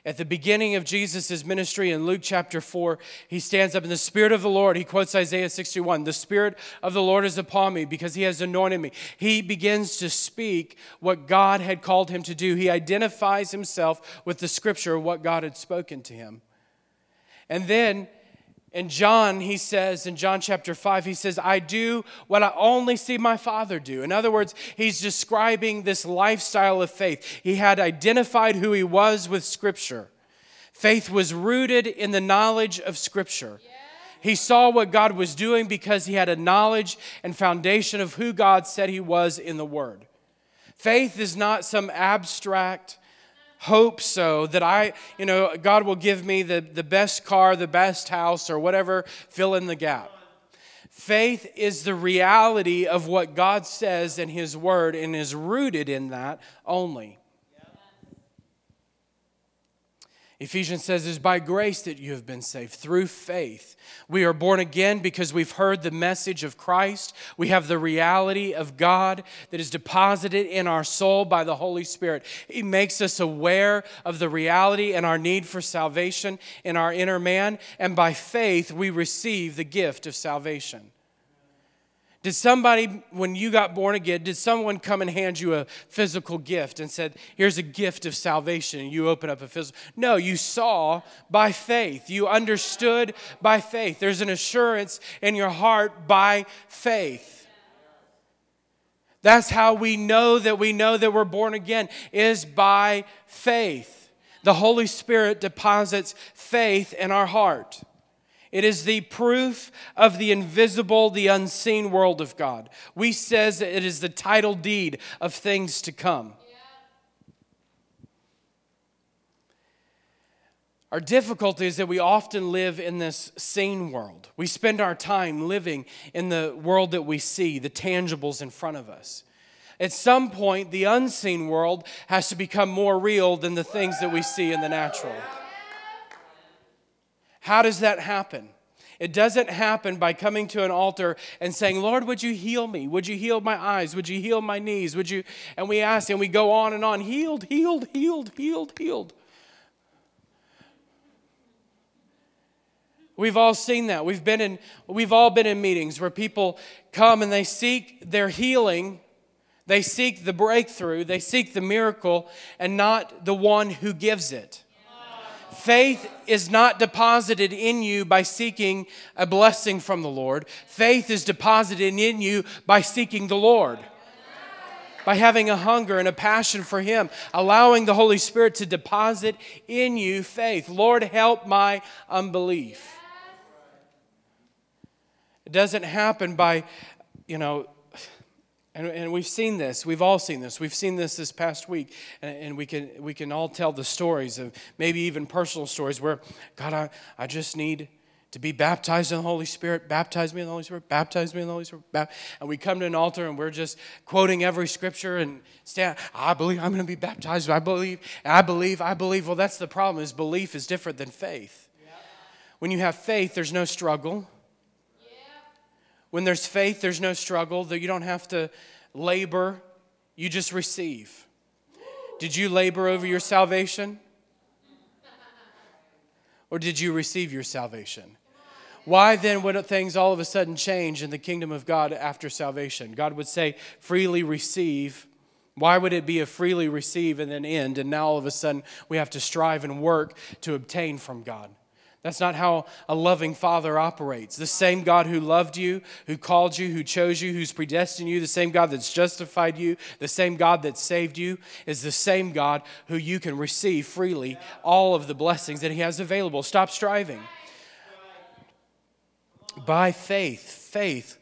at 0.06 0.18
the 0.18 0.26
beginning 0.26 0.76
of 0.76 0.84
Jesus' 0.84 1.46
ministry 1.46 1.92
in 1.92 2.06
Luke 2.06 2.20
chapter 2.22 2.60
4, 2.60 3.00
he 3.30 3.40
stands 3.40 3.74
up 3.74 3.84
in 3.84 3.90
the 3.90 3.96
Spirit 3.96 4.34
of 4.34 4.42
the 4.42 4.50
Lord. 4.50 4.76
He 4.76 4.84
quotes 4.84 5.16
Isaiah 5.16 5.50
61 5.50 6.04
The 6.04 6.12
Spirit 6.12 6.58
of 6.82 6.94
the 6.94 7.02
Lord 7.02 7.24
is 7.24 7.38
upon 7.38 7.74
me 7.74 7.86
because 7.86 8.14
he 8.14 8.24
has 8.24 8.42
anointed 8.42 8.82
me. 8.82 8.92
He 9.16 9.42
begins 9.42 9.98
to 9.98 10.10
speak 10.10 10.78
what 11.00 11.26
God 11.26 11.62
had 11.62 11.82
called 11.82 12.10
him 12.10 12.22
to 12.24 12.36
do. 12.36 12.56
He 12.56 12.70
identifies 12.70 13.52
himself 13.52 14.22
with 14.26 14.40
the 14.40 14.50
scripture, 14.50 15.00
what 15.00 15.24
God 15.24 15.44
had 15.44 15.56
spoken 15.56 16.02
to 16.04 16.14
him. 16.14 16.42
And 17.48 17.68
then 17.68 18.10
in 18.74 18.90
John, 18.90 19.40
he 19.40 19.58
says, 19.58 20.08
in 20.08 20.16
John 20.16 20.42
chapter 20.42 20.74
5, 20.74 21.06
he 21.06 21.14
says, 21.14 21.38
I 21.38 21.60
do 21.60 22.04
what 22.28 22.42
I 22.42 22.52
only 22.58 22.96
see 22.96 23.20
my 23.20 23.38
Father 23.38 23.80
do. 23.80 24.02
In 24.02 24.12
other 24.12 24.32
words, 24.32 24.56
he's 24.76 25.00
describing 25.00 25.84
this 25.84 26.06
lifestyle 26.06 26.82
of 26.82 26.90
faith. 26.90 27.24
He 27.44 27.56
had 27.56 27.80
identified 27.80 28.56
who 28.56 28.72
he 28.72 28.84
was 28.84 29.30
with 29.30 29.44
Scripture. 29.44 30.10
Faith 30.74 31.12
was 31.12 31.36
rooted 31.36 31.86
in 31.86 32.10
the 32.10 32.20
knowledge 32.20 32.80
of 32.80 32.98
Scripture. 32.98 33.62
He 34.22 34.34
saw 34.34 34.72
what 34.72 34.92
God 34.92 35.12
was 35.12 35.36
doing 35.36 35.68
because 35.68 36.08
he 36.08 36.16
had 36.16 36.30
a 36.30 36.36
knowledge 36.36 36.98
and 37.22 37.36
foundation 37.36 38.02
of 38.02 38.16
who 38.16 38.34
God 38.34 38.66
said 38.66 38.90
he 38.90 39.00
was 39.00 39.38
in 39.38 39.58
the 39.58 39.66
Word. 39.66 40.08
Faith 40.78 41.20
is 41.20 41.38
not 41.38 41.64
some 41.64 41.92
abstract, 41.92 42.98
hope 43.64 44.02
so 44.02 44.46
that 44.48 44.62
I, 44.62 44.92
you 45.18 45.26
know, 45.26 45.56
God 45.62 45.86
will 45.86 45.96
give 45.96 46.26
me 46.26 46.44
the, 46.44 46.60
the 46.60 46.84
best 46.84 47.24
car, 47.24 47.56
the 47.56 47.68
best 47.68 48.10
house, 48.10 48.50
or 48.50 48.60
whatever, 48.60 49.06
fill 49.30 49.56
in 49.56 49.68
the 49.68 49.76
gap. 49.76 50.12
Faith 50.90 51.50
is 51.56 51.84
the 51.84 51.96
reality 51.96 52.86
of 52.86 53.08
what 53.08 53.36
God 53.36 53.66
says 53.66 54.20
in 54.20 54.28
His 54.28 54.58
Word 54.58 54.96
and 54.96 55.16
is 55.16 55.34
rooted 55.34 55.88
in 55.88 56.10
that 56.10 56.42
only. 56.66 57.18
Ephesians 60.44 60.84
says, 60.84 61.08
It's 61.08 61.20
by 61.20 61.40
grace 61.40 61.84
that 61.84 62.00
you 62.00 62.12
have 62.12 62.26
been 62.26 62.42
saved, 62.42 62.74
through 62.74 63.08
faith. 63.08 63.78
We 64.10 64.26
are 64.26 64.34
born 64.34 64.60
again 64.60 65.00
because 65.00 65.34
we've 65.34 65.52
heard 65.52 65.82
the 65.82 65.92
message 65.92 66.44
of 66.44 66.58
Christ. 66.58 67.16
We 67.38 67.48
have 67.48 67.70
the 67.70 67.78
reality 67.78 68.54
of 68.54 68.76
God 68.76 69.24
that 69.52 69.60
is 69.62 69.70
deposited 69.70 70.46
in 70.46 70.68
our 70.68 70.84
soul 70.84 71.24
by 71.24 71.44
the 71.46 71.56
Holy 71.56 71.86
Spirit. 71.86 72.26
He 72.50 72.62
makes 72.62 73.00
us 73.00 73.20
aware 73.20 73.84
of 74.04 74.20
the 74.20 74.28
reality 74.28 74.94
and 74.94 75.06
our 75.06 75.18
need 75.18 75.46
for 75.46 75.62
salvation 75.62 76.40
in 76.66 76.76
our 76.76 76.92
inner 76.92 77.20
man, 77.20 77.58
and 77.80 77.96
by 77.96 78.14
faith, 78.14 78.72
we 78.72 78.90
receive 78.90 79.56
the 79.56 79.64
gift 79.64 80.08
of 80.08 80.16
salvation. 80.16 80.93
Did 82.24 82.36
somebody, 82.36 83.04
when 83.12 83.36
you 83.36 83.52
got 83.52 83.76
born 83.76 83.96
again, 83.96 84.24
did 84.24 84.38
someone 84.38 84.80
come 84.80 85.02
and 85.02 85.10
hand 85.10 85.38
you 85.38 85.56
a 85.56 85.66
physical 85.90 86.38
gift 86.38 86.80
and 86.80 86.90
said, 86.90 87.16
Here's 87.36 87.58
a 87.58 87.62
gift 87.62 88.06
of 88.06 88.16
salvation, 88.16 88.80
and 88.80 88.92
you 88.94 89.10
open 89.10 89.30
up 89.30 89.42
a 89.42 89.48
physical? 89.50 89.78
No, 89.98 90.16
you 90.16 90.38
saw 90.38 91.02
by 91.30 91.52
faith. 91.52 92.10
You 92.10 92.30
understood 92.30 93.14
by 93.42 93.60
faith. 93.60 94.00
There's 94.00 94.22
an 94.22 94.30
assurance 94.30 95.02
in 95.22 95.36
your 95.36 95.50
heart 95.50 96.08
by 96.08 96.46
faith. 96.70 97.46
That's 99.22 99.50
how 99.50 99.74
we 99.74 99.98
know 99.98 100.40
that 100.40 100.58
we 100.58 100.72
know 100.72 100.96
that 100.96 101.12
we're 101.14 101.26
born 101.26 101.54
again, 101.54 101.90
is 102.14 102.46
by 102.46 103.04
faith. 103.28 104.10
The 104.44 104.54
Holy 104.54 104.88
Spirit 104.88 105.42
deposits 105.42 106.16
faith 106.34 106.94
in 106.94 107.12
our 107.12 107.26
heart. 107.26 107.82
It 108.54 108.64
is 108.64 108.84
the 108.84 109.02
proof 109.02 109.72
of 109.98 110.20
the 110.20 110.32
invisible, 110.32 111.10
the 111.10 111.26
unseen 111.26 111.90
world 111.90 112.22
of 112.22 112.38
God. 112.38 112.70
We 112.94 113.12
says 113.12 113.58
that 113.60 113.76
it 113.76 113.84
is 113.84 114.00
the 114.00 114.10
title 114.10 114.54
deed 114.54 115.00
of 115.20 115.34
things 115.34 115.82
to 115.82 115.92
come. 115.92 116.34
Our 120.92 121.00
difficulty 121.00 121.66
is 121.66 121.78
that 121.78 121.88
we 121.88 121.98
often 121.98 122.52
live 122.52 122.80
in 122.80 123.00
this 123.00 123.32
seen 123.36 123.92
world. 123.92 124.30
We 124.38 124.46
spend 124.46 124.80
our 124.80 124.94
time 124.94 125.48
living 125.48 125.86
in 126.14 126.30
the 126.30 126.56
world 126.56 126.92
that 126.92 127.02
we 127.02 127.18
see, 127.18 127.58
the 127.58 127.72
tangibles 127.72 128.44
in 128.44 128.52
front 128.52 128.78
of 128.78 128.88
us. 128.88 129.24
At 129.80 129.92
some 129.92 130.30
point, 130.30 130.70
the 130.70 130.84
unseen 130.84 131.48
world 131.48 131.88
has 132.06 132.30
to 132.30 132.36
become 132.36 132.70
more 132.70 133.00
real 133.00 133.36
than 133.36 133.56
the 133.56 133.64
things 133.64 134.00
that 134.00 134.14
we 134.14 134.22
see 134.22 134.54
in 134.54 134.62
the 134.62 134.70
natural. 134.70 135.16
How 137.44 137.62
does 137.62 137.82
that 137.82 138.00
happen? 138.00 138.48
It 139.02 139.12
doesn't 139.12 139.50
happen 139.50 139.98
by 139.98 140.14
coming 140.14 140.48
to 140.50 140.64
an 140.64 140.72
altar 140.72 141.18
and 141.42 141.54
saying, 141.54 141.82
Lord, 141.82 142.06
would 142.08 142.24
you 142.24 142.34
heal 142.34 142.68
me? 142.68 142.88
Would 142.88 143.06
you 143.06 143.18
heal 143.18 143.42
my 143.42 143.58
eyes? 143.58 143.98
Would 143.98 144.08
you 144.08 144.22
heal 144.22 144.40
my 144.40 144.60
knees? 144.60 144.96
Would 144.96 145.10
you? 145.10 145.26
And 145.58 145.68
we 145.68 145.82
ask 145.82 146.10
and 146.10 146.22
we 146.22 146.30
go 146.30 146.54
on 146.54 146.72
and 146.72 146.86
on 146.86 147.02
healed, 147.02 147.44
healed, 147.50 147.88
healed, 147.92 148.32
healed, 148.38 148.72
healed. 148.78 149.12
We've 153.18 153.36
all 153.36 153.54
seen 153.54 153.88
that. 153.88 154.06
We've 154.06 154.24
been 154.24 154.40
in 154.40 154.58
we've 154.88 155.12
all 155.12 155.30
been 155.30 155.46
in 155.46 155.60
meetings 155.60 156.00
where 156.00 156.10
people 156.10 156.58
come 156.94 157.22
and 157.22 157.30
they 157.30 157.44
seek 157.44 158.10
their 158.10 158.30
healing, 158.30 159.02
they 159.68 159.82
seek 159.82 160.24
the 160.24 160.34
breakthrough, 160.34 161.04
they 161.04 161.20
seek 161.20 161.54
the 161.54 161.60
miracle 161.60 162.30
and 162.58 162.78
not 162.78 163.26
the 163.26 163.36
one 163.36 163.70
who 163.70 163.92
gives 163.92 164.32
it. 164.32 164.63
Faith 165.64 166.12
is 166.28 166.52
not 166.52 166.78
deposited 166.78 167.54
in 167.54 167.84
you 167.84 168.04
by 168.04 168.22
seeking 168.22 168.86
a 169.16 169.26
blessing 169.26 169.80
from 169.80 170.02
the 170.02 170.10
Lord. 170.10 170.46
Faith 170.68 171.10
is 171.10 171.24
deposited 171.24 171.94
in 171.98 172.22
you 172.22 172.44
by 172.66 172.82
seeking 172.82 173.28
the 173.28 173.38
Lord. 173.38 173.80
By 175.06 175.16
having 175.16 175.50
a 175.50 175.56
hunger 175.56 176.00
and 176.00 176.08
a 176.10 176.12
passion 176.12 176.64
for 176.64 176.82
Him, 176.82 177.10
allowing 177.34 177.86
the 177.86 177.94
Holy 177.94 178.18
Spirit 178.18 178.56
to 178.56 178.66
deposit 178.66 179.38
in 179.70 179.96
you 179.96 180.22
faith. 180.22 180.68
Lord, 180.68 181.02
help 181.02 181.48
my 181.48 181.82
unbelief. 182.10 182.98
It 185.46 185.54
doesn't 185.54 185.84
happen 185.84 186.36
by, 186.36 186.66
you 187.26 187.38
know, 187.38 187.70
and, 188.76 188.88
and 188.88 189.12
we've 189.12 189.28
seen 189.28 189.58
this. 189.58 189.86
We've 189.86 190.02
all 190.02 190.18
seen 190.18 190.40
this. 190.40 190.60
We've 190.60 190.74
seen 190.74 190.96
this 190.96 191.16
this 191.16 191.32
past 191.32 191.70
week. 191.70 191.94
And, 192.22 192.36
and 192.38 192.58
we, 192.58 192.66
can, 192.66 192.90
we 193.00 193.14
can 193.14 193.32
all 193.32 193.48
tell 193.48 193.72
the 193.72 193.84
stories 193.84 194.40
of 194.40 194.52
maybe 194.78 195.02
even 195.02 195.28
personal 195.28 195.68
stories 195.68 196.02
where, 196.02 196.22
God, 196.56 196.74
I, 196.74 196.90
I 197.18 197.28
just 197.28 197.56
need 197.56 197.88
to 198.32 198.40
be 198.40 198.52
baptized 198.52 199.12
in 199.12 199.20
the 199.20 199.24
Holy 199.24 199.46
Spirit. 199.46 199.88
Baptize 199.88 200.34
me 200.34 200.42
in 200.42 200.48
the 200.48 200.52
Holy 200.52 200.64
Spirit. 200.64 200.90
Baptize 200.90 201.36
me 201.36 201.42
in 201.42 201.48
the 201.48 201.54
Holy 201.54 201.66
Spirit. 201.66 201.84
And 202.40 202.50
we 202.50 202.58
come 202.58 202.80
to 202.80 202.86
an 202.88 202.96
altar 202.96 203.28
and 203.28 203.38
we're 203.38 203.52
just 203.52 203.78
quoting 204.06 204.44
every 204.44 204.68
scripture 204.68 205.18
and 205.18 205.42
stand, 205.66 206.00
I 206.16 206.34
believe 206.34 206.58
I'm 206.58 206.72
going 206.72 206.84
to 206.84 206.88
be 206.88 206.96
baptized. 206.96 207.52
I 207.52 207.60
believe, 207.60 208.00
I 208.26 208.42
believe, 208.42 208.82
I 208.82 208.96
believe. 208.96 209.28
Well, 209.28 209.36
that's 209.36 209.58
the 209.58 209.68
problem 209.68 210.04
is 210.04 210.12
belief 210.12 210.56
is 210.56 210.66
different 210.66 210.98
than 210.98 211.10
faith. 211.10 211.68
When 212.58 212.72
you 212.72 212.80
have 212.80 212.96
faith, 212.96 213.36
there's 213.36 213.54
no 213.54 213.66
struggle. 213.66 214.28
When 216.14 216.26
there's 216.26 216.46
faith, 216.46 216.80
there's 216.80 217.02
no 217.02 217.14
struggle, 217.14 217.64
that 217.64 217.80
you 217.80 217.88
don't 217.88 218.04
have 218.04 218.28
to 218.28 218.52
labor, 218.94 219.60
you 220.16 220.30
just 220.30 220.54
receive. 220.54 221.26
Did 222.20 222.36
you 222.36 222.50
labor 222.50 222.88
over 222.88 223.08
your 223.08 223.20
salvation? 223.20 224.00
Or 226.52 226.60
did 226.60 226.80
you 226.80 226.94
receive 226.94 227.34
your 227.34 227.42
salvation? 227.42 228.16
Why 228.86 229.16
then 229.16 229.42
would 229.42 229.66
things 229.66 229.98
all 229.98 230.14
of 230.14 230.20
a 230.20 230.26
sudden 230.26 230.56
change 230.56 231.02
in 231.02 231.10
the 231.10 231.18
kingdom 231.18 231.52
of 231.52 231.66
God 231.66 231.92
after 231.92 232.30
salvation? 232.30 232.92
God 232.92 233.14
would 233.14 233.28
say, 233.28 233.56
freely 233.80 234.22
receive. 234.22 235.08
Why 235.56 235.80
would 235.80 235.94
it 235.94 236.06
be 236.06 236.20
a 236.20 236.28
freely 236.28 236.68
receive 236.68 237.18
and 237.18 237.32
then 237.32 237.44
end? 237.44 237.80
And 237.80 237.90
now 237.90 238.06
all 238.06 238.20
of 238.20 238.28
a 238.28 238.32
sudden 238.32 238.62
we 238.88 238.98
have 238.98 239.10
to 239.10 239.20
strive 239.20 239.64
and 239.64 239.82
work 239.82 240.16
to 240.42 240.54
obtain 240.54 241.00
from 241.00 241.24
God. 241.24 241.50
That's 242.04 242.20
not 242.20 242.36
how 242.36 242.66
a 242.90 242.96
loving 242.96 243.34
father 243.34 243.80
operates. 243.80 244.36
The 244.36 244.46
same 244.46 244.84
God 244.84 245.08
who 245.08 245.22
loved 245.22 245.56
you, 245.56 245.82
who 246.06 246.18
called 246.18 246.58
you, 246.58 246.70
who 246.70 246.84
chose 246.84 247.22
you, 247.22 247.32
who's 247.32 247.54
predestined 247.54 248.10
you, 248.10 248.20
the 248.20 248.28
same 248.28 248.52
God 248.52 248.72
that's 248.72 248.92
justified 248.92 249.58
you, 249.58 249.78
the 250.00 250.10
same 250.10 250.36
God 250.36 250.64
that 250.64 250.78
saved 250.78 251.18
you, 251.18 251.38
is 251.66 251.82
the 251.82 251.94
same 251.94 252.34
God 252.34 252.62
who 252.88 252.98
you 252.98 253.22
can 253.22 253.38
receive 253.38 253.88
freely 253.88 254.38
all 254.64 254.96
of 254.96 255.08
the 255.08 255.16
blessings 255.16 255.62
that 255.62 255.72
He 255.72 255.80
has 255.80 256.02
available. 256.02 256.44
Stop 256.44 256.70
striving. 256.70 257.22
By 259.66 259.94
faith, 259.94 260.42
faith. 260.42 261.18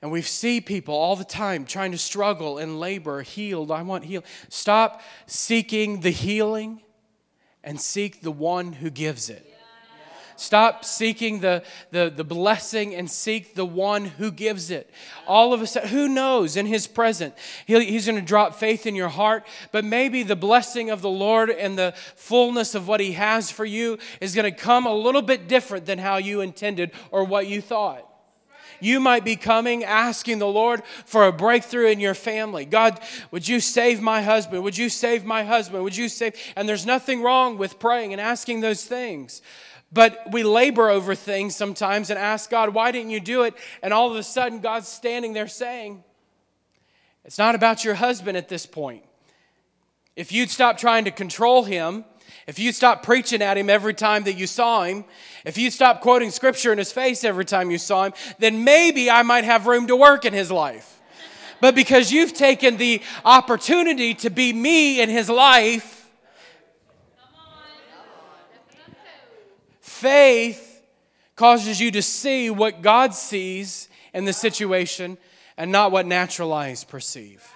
And 0.00 0.12
we 0.12 0.22
see 0.22 0.60
people 0.60 0.94
all 0.94 1.16
the 1.16 1.24
time 1.24 1.64
trying 1.64 1.90
to 1.90 1.98
struggle 1.98 2.58
and 2.58 2.78
labor, 2.78 3.22
healed. 3.22 3.72
I 3.72 3.82
want 3.82 4.04
healed. 4.04 4.24
Stop 4.48 5.00
seeking 5.26 6.02
the 6.02 6.10
healing 6.10 6.82
and 7.64 7.80
seek 7.80 8.20
the 8.20 8.30
one 8.30 8.74
who 8.74 8.88
gives 8.88 9.28
it. 9.28 9.51
Stop 10.42 10.84
seeking 10.84 11.38
the, 11.38 11.62
the, 11.92 12.12
the 12.14 12.24
blessing 12.24 12.96
and 12.96 13.08
seek 13.08 13.54
the 13.54 13.64
one 13.64 14.04
who 14.04 14.32
gives 14.32 14.72
it. 14.72 14.90
All 15.24 15.54
of 15.54 15.62
a 15.62 15.68
sudden, 15.68 15.88
who 15.88 16.08
knows 16.08 16.56
in 16.56 16.66
his 16.66 16.88
present? 16.88 17.32
He, 17.64 17.84
he's 17.84 18.06
going 18.06 18.18
to 18.18 18.26
drop 18.26 18.56
faith 18.56 18.84
in 18.84 18.96
your 18.96 19.08
heart, 19.08 19.46
but 19.70 19.84
maybe 19.84 20.24
the 20.24 20.34
blessing 20.34 20.90
of 20.90 21.00
the 21.00 21.08
Lord 21.08 21.48
and 21.48 21.78
the 21.78 21.94
fullness 22.16 22.74
of 22.74 22.88
what 22.88 22.98
he 22.98 23.12
has 23.12 23.52
for 23.52 23.64
you 23.64 23.98
is 24.20 24.34
going 24.34 24.52
to 24.52 24.58
come 24.58 24.84
a 24.84 24.92
little 24.92 25.22
bit 25.22 25.46
different 25.46 25.86
than 25.86 26.00
how 26.00 26.16
you 26.16 26.40
intended 26.40 26.90
or 27.12 27.22
what 27.22 27.46
you 27.46 27.60
thought. 27.60 28.08
You 28.80 28.98
might 28.98 29.24
be 29.24 29.36
coming 29.36 29.84
asking 29.84 30.40
the 30.40 30.48
Lord 30.48 30.82
for 31.06 31.28
a 31.28 31.32
breakthrough 31.32 31.86
in 31.86 32.00
your 32.00 32.14
family. 32.14 32.64
God, 32.64 32.98
would 33.30 33.46
you 33.46 33.60
save 33.60 34.00
my 34.00 34.22
husband? 34.22 34.64
Would 34.64 34.76
you 34.76 34.88
save 34.88 35.24
my 35.24 35.44
husband? 35.44 35.84
Would 35.84 35.96
you 35.96 36.08
save? 36.08 36.34
And 36.56 36.68
there's 36.68 36.84
nothing 36.84 37.22
wrong 37.22 37.58
with 37.58 37.78
praying 37.78 38.12
and 38.12 38.20
asking 38.20 38.60
those 38.60 38.84
things. 38.84 39.40
But 39.92 40.32
we 40.32 40.42
labor 40.42 40.88
over 40.88 41.14
things 41.14 41.54
sometimes 41.54 42.08
and 42.08 42.18
ask 42.18 42.48
God, 42.48 42.70
why 42.70 42.92
didn't 42.92 43.10
you 43.10 43.20
do 43.20 43.42
it? 43.42 43.54
And 43.82 43.92
all 43.92 44.10
of 44.10 44.16
a 44.16 44.22
sudden, 44.22 44.60
God's 44.60 44.88
standing 44.88 45.34
there 45.34 45.48
saying, 45.48 46.02
It's 47.24 47.38
not 47.38 47.54
about 47.54 47.84
your 47.84 47.94
husband 47.94 48.38
at 48.38 48.48
this 48.48 48.64
point. 48.64 49.04
If 50.16 50.32
you'd 50.32 50.50
stop 50.50 50.78
trying 50.78 51.04
to 51.04 51.10
control 51.10 51.64
him, 51.64 52.04
if 52.46 52.58
you'd 52.58 52.74
stop 52.74 53.02
preaching 53.02 53.42
at 53.42 53.56
him 53.56 53.70
every 53.70 53.94
time 53.94 54.24
that 54.24 54.34
you 54.34 54.46
saw 54.46 54.84
him, 54.84 55.04
if 55.44 55.58
you'd 55.58 55.72
stop 55.72 56.00
quoting 56.00 56.30
scripture 56.30 56.72
in 56.72 56.78
his 56.78 56.90
face 56.90 57.22
every 57.22 57.44
time 57.44 57.70
you 57.70 57.78
saw 57.78 58.04
him, 58.04 58.12
then 58.38 58.64
maybe 58.64 59.10
I 59.10 59.22
might 59.22 59.44
have 59.44 59.66
room 59.66 59.86
to 59.88 59.96
work 59.96 60.24
in 60.24 60.32
his 60.32 60.50
life. 60.50 61.00
But 61.60 61.74
because 61.74 62.10
you've 62.10 62.34
taken 62.34 62.76
the 62.76 63.00
opportunity 63.24 64.14
to 64.14 64.30
be 64.30 64.52
me 64.52 65.00
in 65.00 65.08
his 65.08 65.28
life, 65.28 66.01
Faith 70.02 70.82
causes 71.36 71.80
you 71.80 71.92
to 71.92 72.02
see 72.02 72.50
what 72.50 72.82
God 72.82 73.14
sees 73.14 73.88
in 74.12 74.24
the 74.24 74.32
situation 74.32 75.16
and 75.56 75.70
not 75.70 75.92
what 75.92 76.06
natural 76.06 76.52
eyes 76.52 76.82
perceive. 76.82 77.48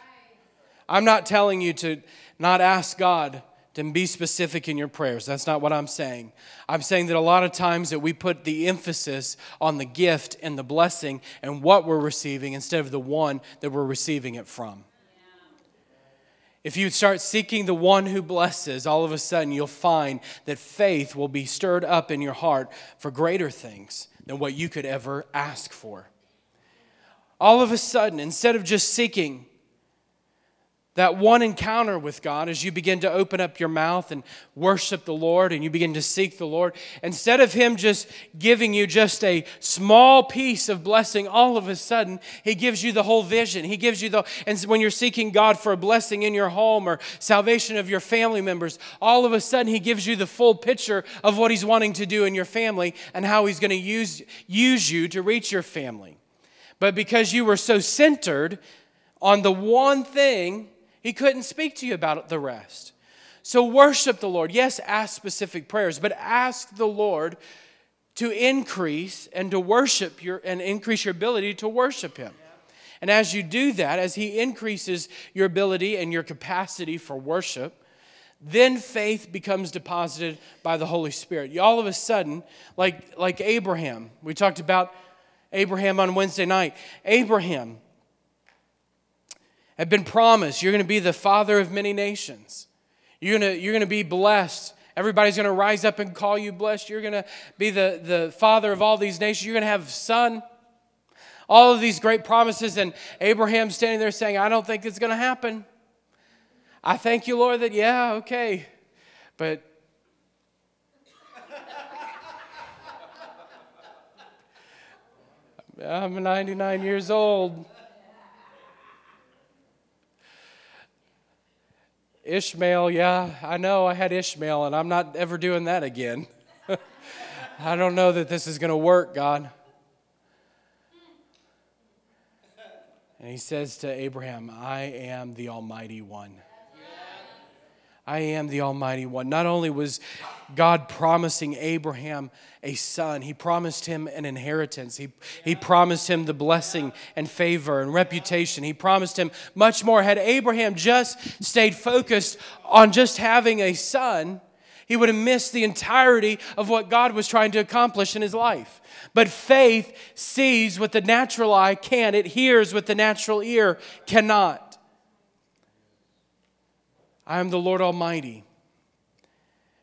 I'm 0.89 1.05
not 1.05 1.27
telling 1.27 1.61
you 1.61 1.73
to 1.73 2.01
not 2.39 2.61
ask 2.61 2.97
God 2.97 3.43
to 3.75 3.93
be 3.93 4.07
specific 4.07 4.69
in 4.69 4.79
your 4.79 4.87
prayers. 4.87 5.27
That's 5.27 5.49
not 5.49 5.61
what 5.61 5.73
I'm 5.73 5.89
saying. 5.89 6.31
I'm 6.69 6.83
saying 6.83 7.09
that 7.09 7.17
a 7.17 7.21
lot 7.21 7.43
of 7.43 7.51
times 7.51 7.91
that 7.91 7.99
we 7.99 8.13
put 8.13 8.45
the 8.45 8.69
emphasis 8.69 9.37
on 9.61 9.79
the 9.79 9.85
gift 9.85 10.37
and 10.41 10.57
the 10.57 10.63
blessing 10.63 11.23
and 11.43 11.65
what 11.65 11.85
we're 11.85 11.99
receiving 11.99 12.53
instead 12.53 12.79
of 12.79 12.93
the 12.93 13.01
one 13.01 13.41
that 13.59 13.71
we're 13.71 13.85
receiving 13.85 14.37
it 14.37 14.47
from. 14.47 14.85
If 16.67 16.77
you 16.77 16.91
start 16.91 17.21
seeking 17.21 17.67
the 17.67 17.75
one 17.75 18.07
who 18.07 18.21
blesses, 18.21 18.89
all 18.89 19.05
of 19.05 19.13
a 19.13 19.19
sudden 19.19 19.53
you'll 19.53 19.69
find 19.69 20.19
that 20.47 20.59
faith 20.59 21.15
will 21.15 21.29
be 21.29 21.45
stirred 21.45 21.85
up 21.85 22.11
in 22.11 22.21
your 22.21 22.33
heart 22.33 22.73
for 22.99 23.13
greater 23.13 23.51
things 23.51 24.09
than 24.27 24.41
what 24.41 24.55
you 24.55 24.69
could 24.69 24.85
ever 24.85 25.27
ask 25.33 25.73
for. 25.73 26.11
All 27.41 27.61
of 27.61 27.71
a 27.71 27.79
sudden, 27.79 28.19
instead 28.19 28.57
of 28.57 28.65
just 28.65 28.93
seeking 28.93 29.47
that 30.97 31.17
one 31.17 31.43
encounter 31.43 31.99
with 31.99 32.23
God 32.23 32.49
as 32.49 32.65
you 32.65 32.73
begin 32.73 33.01
to 33.01 33.13
open 33.13 33.41
up 33.41 33.61
your 33.61 33.69
mouth 33.69 34.11
and 34.11 34.25
worship 34.55 35.05
the 35.05 35.15
Lord 35.15 35.53
and 35.53 35.63
you 35.63 35.71
begin 35.71 35.95
to 35.95 36.03
seek 36.03 36.39
the 36.39 36.47
Lord. 36.47 36.75
Instead 37.03 37.41
of 37.41 37.53
Him 37.53 37.77
just 37.77 38.09
giving 38.39 38.75
you 38.75 38.87
just 38.87 39.23
a 39.23 39.45
small 39.61 40.25
piece 40.25 40.69
of 40.69 40.83
blessing, 40.83 41.29
all 41.29 41.57
of 41.57 41.69
a 41.69 41.77
sudden 41.77 42.19
He 42.43 42.55
gives 42.55 42.83
you 42.83 42.93
the 42.93 43.03
whole 43.03 43.23
vision. 43.23 43.65
He 43.65 43.77
gives 43.77 44.03
you 44.03 44.09
the, 44.09 44.25
and 44.47 44.59
when 44.63 44.81
you're 44.81 44.91
seeking 44.91 45.31
God 45.31 45.59
for 45.59 45.73
a 45.73 45.77
blessing 45.77 46.25
in 46.25 46.35
your 46.35 46.49
home 46.49 46.89
or 46.89 46.99
salvation 47.19 47.77
of 47.77 47.89
your 47.89 48.01
family 48.01 48.41
members, 48.41 48.79
all 49.01 49.25
of 49.25 49.33
a 49.33 49.41
sudden 49.41 49.73
He 49.73 49.79
gives 49.79 50.07
you 50.07 50.17
the 50.17 50.27
full 50.27 50.55
picture 50.55 51.05
of 51.23 51.39
what 51.39 51.51
He's 51.51 51.65
wanting 51.65 51.93
to 51.95 52.07
do 52.07 52.25
in 52.25 52.35
your 52.35 52.45
family 52.45 52.95
and 53.15 53.25
how 53.25 53.47
He's 53.47 53.61
going 53.61 53.71
to 53.71 53.77
use, 53.77 54.23
use 54.47 54.91
you 54.91 55.09
to 55.09 55.23
reach 55.23 55.53
your 55.53 55.63
family. 55.63 56.17
But 56.79 56.95
because 56.95 57.33
you 57.33 57.45
were 57.45 57.57
so 57.57 57.79
centered 57.81 58.59
on 59.21 59.43
the 59.43 59.53
one 59.53 60.05
thing, 60.05 60.69
he 61.07 61.13
couldn't 61.13 61.45
speak 61.45 61.77
to 61.77 61.87
you 61.87 61.95
about 61.95 62.29
the 62.29 62.41
rest. 62.41 62.91
So 63.45 63.65
worship 63.65 64.19
the 64.19 64.29
Lord. 64.29 64.51
Yes, 64.51 64.81
ask 64.81 65.15
specific 65.15 65.69
prayers, 65.69 66.01
but 66.01 66.11
ask 66.19 66.75
the 66.75 66.89
Lord 66.89 67.37
to 68.17 68.33
increase 68.33 69.29
and 69.33 69.53
to 69.53 69.61
worship 69.61 70.21
your 70.21 70.41
and 70.45 70.61
increase 70.61 71.05
your 71.05 71.13
ability 71.13 71.55
to 71.55 71.69
worship 71.69 72.17
him. 72.17 72.35
And 73.01 73.09
as 73.09 73.33
you 73.33 73.45
do 73.45 73.73
that, 73.75 74.01
as 74.01 74.17
he 74.17 74.41
increases 74.41 75.09
your 75.33 75.47
ability 75.47 75.97
and 75.97 76.13
your 76.13 76.25
capacity 76.25 76.99
for 76.99 77.17
worship, 77.17 77.81
then 78.41 78.77
faith 78.77 79.29
becomes 79.31 79.71
deposited 79.71 80.39
by 80.65 80.77
the 80.77 80.87
Holy 80.87 81.13
Spirit. 81.13 81.57
All 81.57 81.79
of 81.79 81.87
a 81.87 81.93
sudden, 81.93 82.43
like, 82.77 83.17
like 83.17 83.41
Abraham, 83.41 84.11
we 84.23 84.35
talked 84.35 84.59
about 84.59 84.93
Abraham 85.53 86.01
on 86.01 86.17
Wednesday 86.17 86.47
night. 86.47 86.75
Abraham 87.05 87.79
have 89.79 89.89
been 89.89 90.05
promised 90.05 90.63
you're 90.63 90.73
going 90.73 90.85
to 90.85 90.89
be 90.89 90.99
the 90.99 91.13
father 91.13 91.59
of 91.59 91.71
many 91.71 91.93
nations. 91.93 92.67
You're 93.21 93.39
going 93.39 93.53
to, 93.55 93.61
you're 93.61 93.73
going 93.73 93.81
to 93.81 93.87
be 93.87 94.03
blessed 94.03 94.75
Everybody's 94.97 95.37
going 95.37 95.45
to 95.45 95.53
rise 95.53 95.85
up 95.85 95.99
and 95.99 96.15
call 96.15 96.39
you 96.39 96.53
blessed. 96.53 96.89
You're 96.89 97.03
going 97.03 97.13
to 97.13 97.27
be 97.59 97.69
the, 97.69 98.01
the 98.03 98.33
father 98.39 98.73
of 98.73 98.81
all 98.81 98.97
these 98.97 99.21
nations. 99.21 99.45
You're 99.45 99.53
going 99.53 99.63
to 99.63 99.69
have 99.69 99.89
a 99.89 99.91
son. 99.91 100.43
All 101.49 101.75
of 101.75 101.81
these 101.81 102.01
great 102.01 102.25
promises, 102.25 102.77
and 102.77 102.93
Abraham 103.21 103.71
standing 103.71 104.01
there 104.01 104.11
saying, 104.11 104.37
I 104.39 104.49
don't 104.49 104.67
think 104.67 104.85
it's 104.87 104.99
going 104.99 105.11
to 105.11 105.17
happen. 105.17 105.65
I 106.83 106.97
thank 106.97 107.29
you, 107.29 107.39
Lord, 107.39 107.61
that, 107.61 107.73
yeah, 107.73 108.15
okay. 108.15 108.67
But 109.37 109.63
I'm 115.85 116.21
99 116.23 116.83
years 116.83 117.11
old. 117.11 117.67
Ishmael, 122.27 122.91
yeah, 122.91 123.37
I 123.41 123.57
know 123.57 123.87
I 123.87 123.95
had 123.95 124.13
Ishmael, 124.13 124.67
and 124.67 124.75
I'm 124.75 124.89
not 124.89 125.15
ever 125.15 125.39
doing 125.39 125.65
that 125.65 125.85
again. 125.85 126.27
I 127.61 127.77
don't 127.77 127.95
know 127.95 128.11
that 128.11 128.29
this 128.29 128.49
is 128.49 128.59
going 128.59 128.71
to 128.71 128.77
work, 128.77 129.15
God. 129.15 129.49
And 133.21 133.31
he 133.31 133.39
says 133.39 133.79
to 133.79 133.89
Abraham, 133.89 134.51
I 134.51 134.83
am 134.83 135.35
the 135.35 135.51
Almighty 135.51 136.03
One. 136.03 136.35
I 138.07 138.21
am 138.21 138.47
the 138.47 138.61
Almighty 138.61 139.05
One. 139.05 139.29
Not 139.29 139.47
only 139.47 139.69
was 139.69 139.99
God 140.55 140.89
promising 140.89 141.55
Abraham 141.55 142.31
a 142.63 142.75
son, 142.75 143.21
He 143.21 143.35
promised 143.35 143.85
him 143.85 144.07
an 144.07 144.25
inheritance. 144.25 144.97
He, 144.97 145.09
he 145.45 145.57
promised 145.57 146.09
him 146.09 146.25
the 146.25 146.35
blessing 146.35 146.93
and 147.17 147.29
favor 147.29 147.81
and 147.81 147.93
reputation. 147.93 148.63
He 148.63 148.73
promised 148.73 149.19
him 149.19 149.33
much 149.57 149.83
more. 149.83 150.05
Had 150.05 150.19
Abraham 150.19 150.77
just 150.77 151.19
stayed 151.43 151.75
focused 151.75 152.39
on 152.65 152.93
just 152.93 153.17
having 153.19 153.59
a 153.61 153.75
son, 153.75 154.41
he 154.87 154.97
would 154.97 155.09
have 155.09 155.19
missed 155.19 155.53
the 155.53 155.65
entirety 155.65 156.39
of 156.57 156.69
what 156.69 156.89
God 156.89 157.13
was 157.13 157.27
trying 157.27 157.51
to 157.53 157.59
accomplish 157.59 158.15
in 158.15 158.23
his 158.23 158.35
life. 158.35 158.81
But 159.15 159.29
faith 159.29 159.97
sees 160.15 160.79
what 160.79 160.93
the 160.93 161.01
natural 161.01 161.53
eye 161.53 161.75
can, 161.75 162.15
it 162.15 162.27
hears 162.27 162.73
what 162.73 162.87
the 162.87 162.95
natural 162.95 163.43
ear 163.43 163.79
cannot. 164.07 164.66
I 167.27 167.41
am 167.41 167.51
the 167.51 167.59
Lord 167.59 167.81
Almighty. 167.81 168.45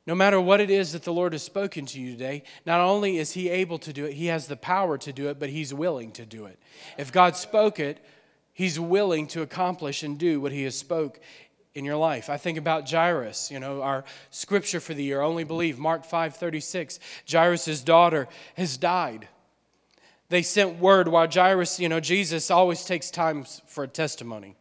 No 0.06 0.16
matter 0.16 0.40
what 0.40 0.60
it 0.60 0.70
is 0.70 0.92
that 0.92 1.04
the 1.04 1.14
Lord 1.14 1.34
has 1.34 1.44
spoken 1.44 1.86
to 1.88 2.00
you 2.00 2.12
today, 2.12 2.44
not 2.66 2.82
only 2.82 3.18
is 3.18 3.34
He 3.34 3.50
able 3.50 3.80
to 3.80 3.94
do 3.94 4.06
it, 4.06 4.14
He 4.14 4.28
has 4.28 4.48
the 4.48 4.58
power 4.58 4.98
to 5.00 5.14
do 5.14 5.30
it, 5.30 5.40
but 5.40 5.50
He's 5.50 5.74
willing 5.74 6.12
to 6.14 6.26
do 6.26 6.46
it. 6.46 6.60
If 6.98 7.12
God 7.12 7.36
spoke 7.36 7.80
it, 7.80 8.04
He's 8.54 8.80
willing 8.80 9.28
to 9.28 9.42
accomplish 9.42 10.04
and 10.04 10.18
do 10.18 10.42
what 10.42 10.52
He 10.52 10.64
has 10.64 10.78
spoke 10.78 11.20
in 11.74 11.86
your 11.86 11.96
life. 11.96 12.30
I 12.30 12.38
think 12.38 12.58
about 12.58 12.90
Jairus, 12.90 13.50
you 13.50 13.60
know, 13.60 13.82
our 13.82 14.04
scripture 14.30 14.80
for 14.80 14.94
the 14.94 15.04
year, 15.04 15.22
only 15.22 15.44
believe, 15.44 15.80
Mark 15.80 16.06
5 16.06 16.36
36. 16.36 17.00
Jairus' 17.30 17.82
daughter 17.82 18.28
has 18.56 18.78
died. 18.78 19.28
They 20.30 20.42
sent 20.42 20.80
word 20.80 21.08
while 21.08 21.28
Jairus, 21.32 21.80
you 21.80 21.90
know, 21.90 22.00
Jesus 22.00 22.52
always 22.52 22.86
takes 22.86 23.10
time 23.10 23.46
for 23.68 23.86
a 23.86 23.88
testimony. 23.88 24.56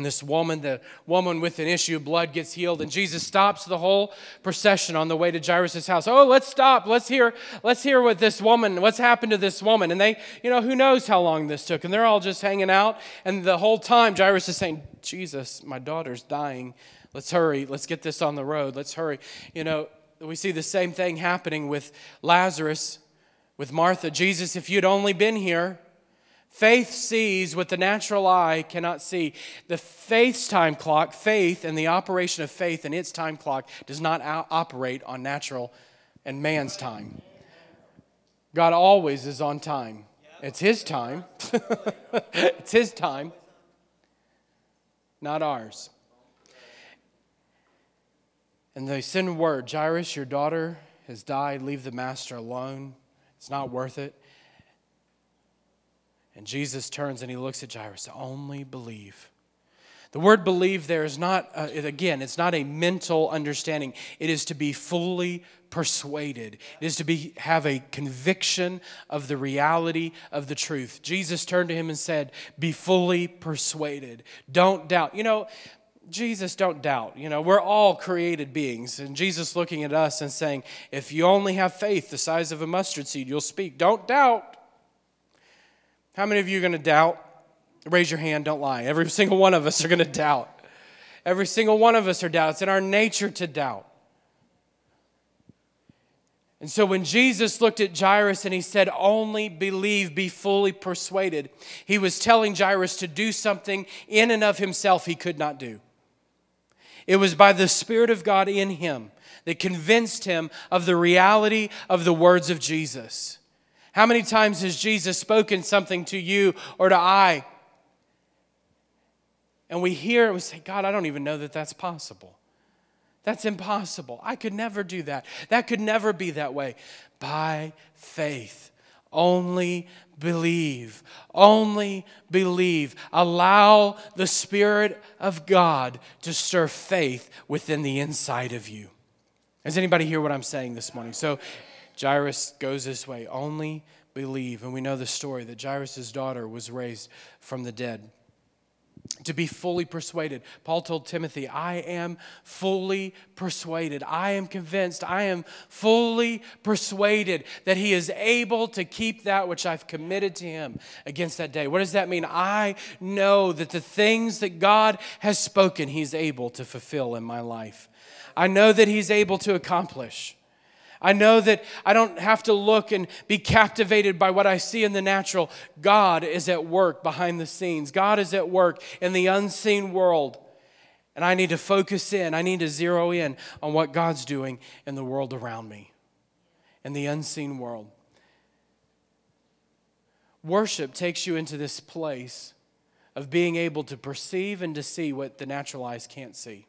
And 0.00 0.06
this 0.06 0.22
woman, 0.22 0.62
the 0.62 0.80
woman 1.06 1.42
with 1.42 1.58
an 1.58 1.66
issue 1.66 1.96
of 1.96 2.06
blood, 2.06 2.32
gets 2.32 2.54
healed, 2.54 2.80
and 2.80 2.90
Jesus 2.90 3.22
stops 3.22 3.66
the 3.66 3.76
whole 3.76 4.14
procession 4.42 4.96
on 4.96 5.08
the 5.08 5.16
way 5.16 5.30
to 5.30 5.38
Jairus' 5.38 5.86
house. 5.86 6.08
Oh, 6.08 6.24
let's 6.24 6.48
stop. 6.48 6.86
Let's 6.86 7.06
hear, 7.06 7.34
let's 7.62 7.82
hear 7.82 8.00
what 8.00 8.18
this 8.18 8.40
woman, 8.40 8.80
what's 8.80 8.96
happened 8.96 9.32
to 9.32 9.36
this 9.36 9.62
woman. 9.62 9.90
And 9.90 10.00
they, 10.00 10.18
you 10.42 10.48
know, 10.48 10.62
who 10.62 10.74
knows 10.74 11.06
how 11.06 11.20
long 11.20 11.48
this 11.48 11.66
took. 11.66 11.84
And 11.84 11.92
they're 11.92 12.06
all 12.06 12.18
just 12.18 12.40
hanging 12.40 12.70
out. 12.70 12.98
And 13.26 13.44
the 13.44 13.58
whole 13.58 13.76
time, 13.76 14.16
Jairus 14.16 14.48
is 14.48 14.56
saying, 14.56 14.84
Jesus, 15.02 15.62
my 15.62 15.78
daughter's 15.78 16.22
dying. 16.22 16.72
Let's 17.12 17.30
hurry. 17.30 17.66
Let's 17.66 17.84
get 17.84 18.00
this 18.00 18.22
on 18.22 18.36
the 18.36 18.44
road. 18.44 18.76
Let's 18.76 18.94
hurry. 18.94 19.20
You 19.52 19.64
know, 19.64 19.88
we 20.18 20.34
see 20.34 20.50
the 20.50 20.62
same 20.62 20.92
thing 20.92 21.18
happening 21.18 21.68
with 21.68 21.92
Lazarus, 22.22 23.00
with 23.58 23.70
Martha. 23.70 24.10
Jesus, 24.10 24.56
if 24.56 24.70
you'd 24.70 24.86
only 24.86 25.12
been 25.12 25.36
here, 25.36 25.78
Faith 26.50 26.90
sees 26.90 27.54
what 27.54 27.68
the 27.68 27.76
natural 27.76 28.26
eye 28.26 28.64
cannot 28.68 29.00
see. 29.00 29.32
The 29.68 29.78
faith's 29.78 30.48
time 30.48 30.74
clock, 30.74 31.14
faith 31.14 31.64
and 31.64 31.78
the 31.78 31.86
operation 31.86 32.42
of 32.42 32.50
faith 32.50 32.84
and 32.84 32.94
its 32.94 33.12
time 33.12 33.36
clock 33.36 33.68
does 33.86 34.00
not 34.00 34.20
operate 34.22 35.02
on 35.04 35.22
natural 35.22 35.72
and 36.24 36.42
man's 36.42 36.76
time. 36.76 37.22
God 38.54 38.72
always 38.72 39.26
is 39.26 39.40
on 39.40 39.60
time. 39.60 40.04
It's 40.42 40.58
His 40.58 40.82
time. 40.82 41.24
it's 42.32 42.72
His 42.72 42.92
time, 42.92 43.32
not 45.20 45.42
ours. 45.42 45.90
And 48.74 48.88
they 48.88 49.00
send 49.00 49.38
word 49.38 49.70
Jairus, 49.70 50.16
your 50.16 50.24
daughter 50.24 50.78
has 51.06 51.22
died. 51.22 51.62
Leave 51.62 51.84
the 51.84 51.92
master 51.92 52.36
alone. 52.36 52.94
It's 53.36 53.50
not 53.50 53.70
worth 53.70 53.98
it. 53.98 54.14
And 56.34 56.46
Jesus 56.46 56.88
turns 56.88 57.22
and 57.22 57.30
he 57.30 57.36
looks 57.36 57.62
at 57.62 57.72
Jairus, 57.72 58.08
only 58.14 58.64
believe. 58.64 59.30
The 60.12 60.20
word 60.20 60.44
believe 60.44 60.86
there 60.86 61.04
is 61.04 61.18
not, 61.18 61.50
uh, 61.54 61.68
again, 61.72 62.20
it's 62.20 62.38
not 62.38 62.54
a 62.54 62.64
mental 62.64 63.30
understanding. 63.30 63.94
It 64.18 64.28
is 64.28 64.44
to 64.46 64.54
be 64.54 64.72
fully 64.72 65.44
persuaded. 65.70 66.58
It 66.80 66.86
is 66.86 66.96
to 66.96 67.04
be, 67.04 67.32
have 67.36 67.64
a 67.64 67.80
conviction 67.92 68.80
of 69.08 69.28
the 69.28 69.36
reality 69.36 70.10
of 70.32 70.48
the 70.48 70.56
truth. 70.56 71.00
Jesus 71.02 71.44
turned 71.44 71.68
to 71.68 71.76
him 71.76 71.88
and 71.88 71.98
said, 71.98 72.32
Be 72.58 72.72
fully 72.72 73.28
persuaded. 73.28 74.24
Don't 74.50 74.88
doubt. 74.88 75.14
You 75.14 75.22
know, 75.22 75.46
Jesus, 76.08 76.56
don't 76.56 76.82
doubt. 76.82 77.16
You 77.16 77.28
know, 77.28 77.40
we're 77.40 77.60
all 77.60 77.94
created 77.94 78.52
beings. 78.52 78.98
And 78.98 79.14
Jesus 79.14 79.54
looking 79.54 79.84
at 79.84 79.92
us 79.92 80.22
and 80.22 80.32
saying, 80.32 80.64
If 80.90 81.12
you 81.12 81.24
only 81.24 81.54
have 81.54 81.74
faith 81.74 82.10
the 82.10 82.18
size 82.18 82.50
of 82.50 82.62
a 82.62 82.66
mustard 82.66 83.06
seed, 83.06 83.28
you'll 83.28 83.40
speak. 83.40 83.78
Don't 83.78 84.08
doubt. 84.08 84.56
How 86.20 86.26
many 86.26 86.40
of 86.40 86.50
you 86.50 86.58
are 86.58 86.60
going 86.60 86.72
to 86.72 86.78
doubt? 86.78 87.18
Raise 87.86 88.10
your 88.10 88.20
hand, 88.20 88.44
don't 88.44 88.60
lie. 88.60 88.82
Every 88.82 89.08
single 89.10 89.38
one 89.38 89.54
of 89.54 89.64
us 89.64 89.82
are 89.82 89.88
going 89.88 90.00
to 90.00 90.04
doubt. 90.04 90.50
Every 91.24 91.46
single 91.46 91.78
one 91.78 91.94
of 91.94 92.08
us 92.08 92.22
are 92.22 92.28
doubt. 92.28 92.50
It's 92.50 92.60
in 92.60 92.68
our 92.68 92.82
nature 92.82 93.30
to 93.30 93.46
doubt. 93.46 93.86
And 96.60 96.70
so 96.70 96.84
when 96.84 97.04
Jesus 97.04 97.62
looked 97.62 97.80
at 97.80 97.98
Jairus 97.98 98.44
and 98.44 98.52
he 98.52 98.60
said, 98.60 98.90
Only 98.94 99.48
believe, 99.48 100.14
be 100.14 100.28
fully 100.28 100.72
persuaded, 100.72 101.48
he 101.86 101.96
was 101.96 102.18
telling 102.18 102.54
Jairus 102.54 102.96
to 102.96 103.08
do 103.08 103.32
something 103.32 103.86
in 104.06 104.30
and 104.30 104.44
of 104.44 104.58
himself 104.58 105.06
he 105.06 105.14
could 105.14 105.38
not 105.38 105.58
do. 105.58 105.80
It 107.06 107.16
was 107.16 107.34
by 107.34 107.54
the 107.54 107.66
Spirit 107.66 108.10
of 108.10 108.24
God 108.24 108.46
in 108.46 108.68
him 108.68 109.10
that 109.46 109.58
convinced 109.58 110.26
him 110.26 110.50
of 110.70 110.84
the 110.84 110.96
reality 110.96 111.70
of 111.88 112.04
the 112.04 112.12
words 112.12 112.50
of 112.50 112.58
Jesus. 112.58 113.38
How 113.92 114.06
many 114.06 114.22
times 114.22 114.62
has 114.62 114.76
Jesus 114.76 115.18
spoken 115.18 115.62
something 115.62 116.04
to 116.06 116.18
you 116.18 116.54
or 116.78 116.88
to 116.88 116.96
I? 116.96 117.44
And 119.68 119.82
we 119.82 119.94
hear 119.94 120.26
and 120.26 120.34
we 120.34 120.40
say, 120.40 120.60
God, 120.64 120.84
I 120.84 120.92
don't 120.92 121.06
even 121.06 121.24
know 121.24 121.38
that 121.38 121.52
that's 121.52 121.72
possible. 121.72 122.36
That's 123.22 123.44
impossible. 123.44 124.20
I 124.22 124.36
could 124.36 124.54
never 124.54 124.82
do 124.82 125.02
that. 125.02 125.26
That 125.48 125.66
could 125.66 125.80
never 125.80 126.12
be 126.12 126.32
that 126.32 126.54
way. 126.54 126.74
By 127.18 127.72
faith, 127.94 128.70
only 129.12 129.88
believe. 130.18 131.02
Only 131.34 132.06
believe. 132.30 132.94
Allow 133.12 133.96
the 134.16 134.26
Spirit 134.26 135.00
of 135.18 135.46
God 135.46 136.00
to 136.22 136.32
stir 136.32 136.66
faith 136.68 137.30
within 137.46 137.82
the 137.82 138.00
inside 138.00 138.52
of 138.52 138.68
you. 138.68 138.88
Does 139.64 139.76
anybody 139.76 140.06
hear 140.06 140.20
what 140.20 140.32
I'm 140.32 140.42
saying 140.42 140.74
this 140.74 140.94
morning? 140.94 141.12
So, 141.12 141.38
Jairus 142.00 142.54
goes 142.58 142.84
this 142.84 143.06
way 143.06 143.26
only 143.26 143.84
believe. 144.14 144.62
And 144.62 144.72
we 144.72 144.80
know 144.80 144.96
the 144.96 145.06
story 145.06 145.44
that 145.44 145.62
Jairus' 145.62 146.12
daughter 146.12 146.46
was 146.48 146.70
raised 146.70 147.08
from 147.40 147.62
the 147.62 147.72
dead. 147.72 148.10
To 149.24 149.32
be 149.32 149.46
fully 149.46 149.86
persuaded. 149.86 150.42
Paul 150.62 150.82
told 150.82 151.06
Timothy, 151.06 151.48
I 151.48 151.76
am 151.76 152.16
fully 152.44 153.14
persuaded. 153.34 154.02
I 154.06 154.32
am 154.32 154.46
convinced. 154.46 155.02
I 155.02 155.24
am 155.24 155.44
fully 155.68 156.42
persuaded 156.62 157.44
that 157.64 157.76
he 157.76 157.92
is 157.92 158.10
able 158.14 158.68
to 158.68 158.84
keep 158.84 159.24
that 159.24 159.48
which 159.48 159.66
I've 159.66 159.86
committed 159.86 160.36
to 160.36 160.44
him 160.44 160.78
against 161.06 161.38
that 161.38 161.50
day. 161.50 161.66
What 161.66 161.80
does 161.80 161.92
that 161.92 162.08
mean? 162.08 162.26
I 162.28 162.76
know 163.00 163.52
that 163.52 163.70
the 163.70 163.80
things 163.80 164.40
that 164.40 164.58
God 164.58 164.98
has 165.20 165.38
spoken, 165.38 165.88
he's 165.88 166.14
able 166.14 166.50
to 166.50 166.64
fulfill 166.64 167.14
in 167.14 167.24
my 167.24 167.40
life. 167.40 167.88
I 168.36 168.46
know 168.46 168.72
that 168.72 168.86
he's 168.86 169.10
able 169.10 169.38
to 169.38 169.54
accomplish. 169.54 170.36
I 171.02 171.12
know 171.12 171.40
that 171.40 171.64
I 171.84 171.92
don't 171.92 172.18
have 172.18 172.42
to 172.44 172.52
look 172.52 172.92
and 172.92 173.06
be 173.26 173.38
captivated 173.38 174.18
by 174.18 174.30
what 174.30 174.46
I 174.46 174.58
see 174.58 174.84
in 174.84 174.92
the 174.92 175.00
natural. 175.00 175.50
God 175.80 176.24
is 176.24 176.48
at 176.48 176.66
work 176.66 177.02
behind 177.02 177.40
the 177.40 177.46
scenes, 177.46 177.90
God 177.90 178.18
is 178.18 178.34
at 178.34 178.50
work 178.50 178.82
in 179.00 179.12
the 179.12 179.26
unseen 179.26 179.92
world. 179.92 180.38
And 181.16 181.24
I 181.24 181.34
need 181.34 181.50
to 181.50 181.58
focus 181.58 182.12
in, 182.12 182.34
I 182.34 182.42
need 182.42 182.60
to 182.60 182.68
zero 182.68 183.10
in 183.10 183.36
on 183.62 183.72
what 183.72 183.92
God's 183.92 184.24
doing 184.24 184.58
in 184.86 184.94
the 184.94 185.04
world 185.04 185.34
around 185.34 185.68
me, 185.68 185.92
in 186.84 186.92
the 186.92 187.06
unseen 187.06 187.58
world. 187.58 187.90
Worship 190.42 190.94
takes 190.94 191.26
you 191.26 191.36
into 191.36 191.56
this 191.56 191.80
place 191.80 192.54
of 193.16 193.28
being 193.28 193.56
able 193.56 193.84
to 193.84 193.96
perceive 193.96 194.62
and 194.62 194.74
to 194.74 194.82
see 194.82 195.12
what 195.12 195.38
the 195.38 195.46
natural 195.46 195.84
eyes 195.84 196.06
can't 196.06 196.36
see. 196.36 196.66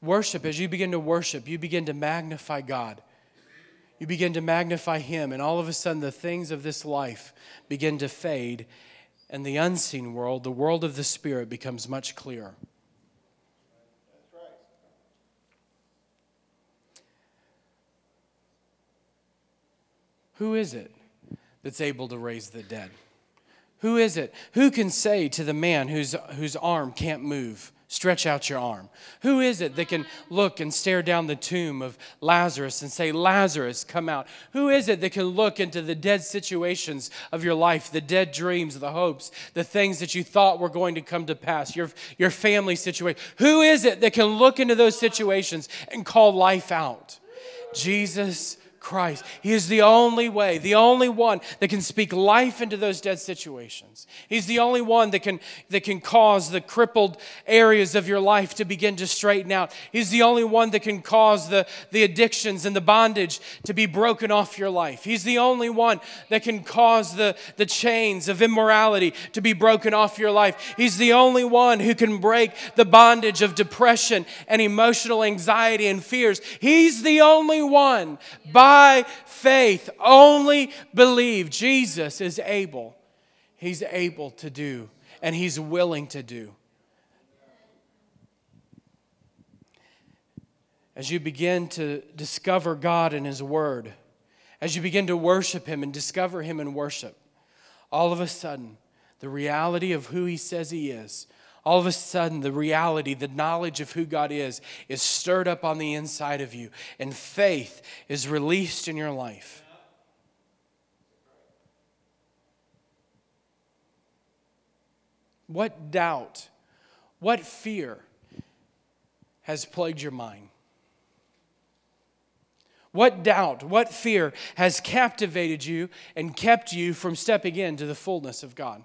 Worship, 0.00 0.44
as 0.44 0.58
you 0.60 0.68
begin 0.68 0.92
to 0.92 0.98
worship, 0.98 1.48
you 1.48 1.58
begin 1.58 1.86
to 1.86 1.94
magnify 1.94 2.60
God. 2.60 3.02
You 3.98 4.06
begin 4.06 4.32
to 4.34 4.40
magnify 4.40 5.00
Him, 5.00 5.32
and 5.32 5.42
all 5.42 5.58
of 5.58 5.68
a 5.68 5.72
sudden, 5.72 6.00
the 6.00 6.12
things 6.12 6.50
of 6.50 6.62
this 6.62 6.84
life 6.84 7.32
begin 7.68 7.98
to 7.98 8.08
fade, 8.08 8.66
and 9.28 9.44
the 9.44 9.56
unseen 9.56 10.14
world, 10.14 10.44
the 10.44 10.50
world 10.52 10.84
of 10.84 10.94
the 10.94 11.04
Spirit, 11.04 11.48
becomes 11.48 11.88
much 11.88 12.14
clearer. 12.14 12.54
Who 20.34 20.54
is 20.54 20.74
it 20.74 20.94
that's 21.64 21.80
able 21.80 22.06
to 22.08 22.16
raise 22.16 22.50
the 22.50 22.62
dead? 22.62 22.90
Who 23.80 23.96
is 23.96 24.16
it? 24.16 24.32
Who 24.52 24.70
can 24.70 24.90
say 24.90 25.28
to 25.30 25.42
the 25.42 25.52
man 25.52 25.88
whose, 25.88 26.14
whose 26.36 26.54
arm 26.54 26.92
can't 26.92 27.24
move, 27.24 27.72
stretch 27.88 28.26
out 28.26 28.50
your 28.50 28.58
arm? 28.58 28.88
Who 29.22 29.40
is 29.40 29.62
it 29.62 29.74
that 29.76 29.88
can 29.88 30.06
look 30.28 30.60
and 30.60 30.72
stare 30.72 31.02
down 31.02 31.26
the 31.26 31.34
tomb 31.34 31.80
of 31.80 31.98
Lazarus 32.20 32.82
and 32.82 32.92
say, 32.92 33.12
Lazarus, 33.12 33.82
come 33.82 34.08
out? 34.10 34.26
Who 34.52 34.68
is 34.68 34.88
it 34.88 35.00
that 35.00 35.12
can 35.12 35.24
look 35.24 35.58
into 35.58 35.80
the 35.80 35.94
dead 35.94 36.22
situations 36.22 37.10
of 37.32 37.42
your 37.42 37.54
life, 37.54 37.90
the 37.90 38.02
dead 38.02 38.30
dreams, 38.32 38.78
the 38.78 38.92
hopes, 38.92 39.30
the 39.54 39.64
things 39.64 39.98
that 40.00 40.14
you 40.14 40.22
thought 40.22 40.60
were 40.60 40.68
going 40.68 40.94
to 40.96 41.00
come 41.00 41.24
to 41.26 41.34
pass, 41.34 41.74
your, 41.74 41.90
your 42.18 42.30
family 42.30 42.76
situation? 42.76 43.20
Who 43.38 43.62
is 43.62 43.86
it 43.86 44.02
that 44.02 44.12
can 44.12 44.26
look 44.26 44.60
into 44.60 44.74
those 44.74 44.98
situations 44.98 45.68
and 45.90 46.04
call 46.04 46.32
life 46.32 46.70
out? 46.70 47.18
Jesus 47.74 48.58
Christ. 48.80 49.24
He 49.42 49.52
is 49.52 49.68
the 49.68 49.82
only 49.82 50.28
way, 50.28 50.58
the 50.58 50.76
only 50.76 51.08
one 51.08 51.40
that 51.60 51.68
can 51.68 51.80
speak 51.80 52.12
life 52.12 52.60
into 52.60 52.76
those 52.76 53.00
dead 53.00 53.18
situations. 53.18 54.06
He's 54.28 54.46
the 54.46 54.60
only 54.60 54.80
one 54.80 55.10
that 55.10 55.20
can, 55.20 55.40
that 55.70 55.82
can 55.82 56.00
cause 56.00 56.50
the 56.50 56.60
crippled 56.60 57.18
areas 57.46 57.94
of 57.94 58.06
your 58.06 58.20
life 58.20 58.54
to 58.56 58.64
begin 58.64 58.96
to 58.96 59.06
straighten 59.06 59.52
out. 59.52 59.74
He's 59.90 60.10
the 60.10 60.22
only 60.22 60.44
one 60.44 60.70
that 60.70 60.82
can 60.82 61.02
cause 61.02 61.48
the, 61.48 61.66
the 61.90 62.04
addictions 62.04 62.64
and 62.64 62.76
the 62.76 62.80
bondage 62.80 63.40
to 63.64 63.74
be 63.74 63.86
broken 63.86 64.30
off 64.30 64.58
your 64.58 64.70
life. 64.70 65.04
He's 65.04 65.24
the 65.24 65.38
only 65.38 65.70
one 65.70 66.00
that 66.28 66.42
can 66.42 66.62
cause 66.62 67.16
the, 67.16 67.36
the 67.56 67.66
chains 67.66 68.28
of 68.28 68.42
immorality 68.42 69.14
to 69.32 69.40
be 69.40 69.54
broken 69.54 69.92
off 69.92 70.18
your 70.18 70.30
life. 70.30 70.74
He's 70.76 70.98
the 70.98 71.14
only 71.14 71.44
one 71.44 71.80
who 71.80 71.94
can 71.94 72.18
break 72.18 72.52
the 72.76 72.84
bondage 72.84 73.42
of 73.42 73.54
depression 73.54 74.24
and 74.46 74.62
emotional 74.62 75.24
anxiety 75.24 75.86
and 75.88 76.02
fears. 76.02 76.40
He's 76.60 77.02
the 77.02 77.22
only 77.22 77.62
one 77.62 78.18
by 78.52 78.67
by 78.68 79.06
faith 79.24 79.88
only 79.98 80.70
believe 80.92 81.48
Jesus 81.48 82.20
is 82.20 82.38
able. 82.44 82.94
He's 83.56 83.82
able 83.82 84.30
to 84.32 84.50
do, 84.50 84.90
and 85.22 85.34
He's 85.34 85.58
willing 85.58 86.06
to 86.08 86.22
do. 86.22 86.54
As 90.94 91.10
you 91.10 91.18
begin 91.18 91.68
to 91.68 92.02
discover 92.14 92.74
God 92.74 93.14
in 93.14 93.24
His 93.24 93.42
Word, 93.42 93.94
as 94.60 94.76
you 94.76 94.82
begin 94.82 95.06
to 95.06 95.16
worship 95.16 95.66
Him 95.66 95.82
and 95.82 95.90
discover 95.90 96.42
Him 96.42 96.60
in 96.60 96.74
worship, 96.74 97.16
all 97.90 98.12
of 98.12 98.20
a 98.20 98.28
sudden, 98.28 98.76
the 99.20 99.30
reality 99.30 99.92
of 99.92 100.06
who 100.06 100.26
He 100.26 100.36
says 100.36 100.70
He 100.70 100.90
is 100.90 101.26
all 101.68 101.78
of 101.78 101.84
a 101.84 101.92
sudden 101.92 102.40
the 102.40 102.50
reality, 102.50 103.12
the 103.12 103.28
knowledge 103.28 103.82
of 103.82 103.92
who 103.92 104.06
God 104.06 104.32
is, 104.32 104.62
is 104.88 105.02
stirred 105.02 105.46
up 105.46 105.64
on 105.66 105.76
the 105.76 105.92
inside 105.92 106.40
of 106.40 106.54
you, 106.54 106.70
and 106.98 107.14
faith 107.14 107.82
is 108.08 108.26
released 108.26 108.88
in 108.88 108.96
your 108.96 109.10
life. 109.10 109.62
What 115.46 115.90
doubt, 115.90 116.48
what 117.20 117.40
fear 117.40 117.98
has 119.42 119.66
plagued 119.66 120.00
your 120.00 120.12
mind? 120.12 120.48
What 122.92 123.22
doubt, 123.22 123.62
what 123.62 123.92
fear 123.92 124.32
has 124.54 124.80
captivated 124.80 125.66
you 125.66 125.90
and 126.16 126.34
kept 126.34 126.72
you 126.72 126.94
from 126.94 127.14
stepping 127.14 127.56
into 127.56 127.84
the 127.84 127.94
fullness 127.94 128.42
of 128.42 128.54
God? 128.54 128.82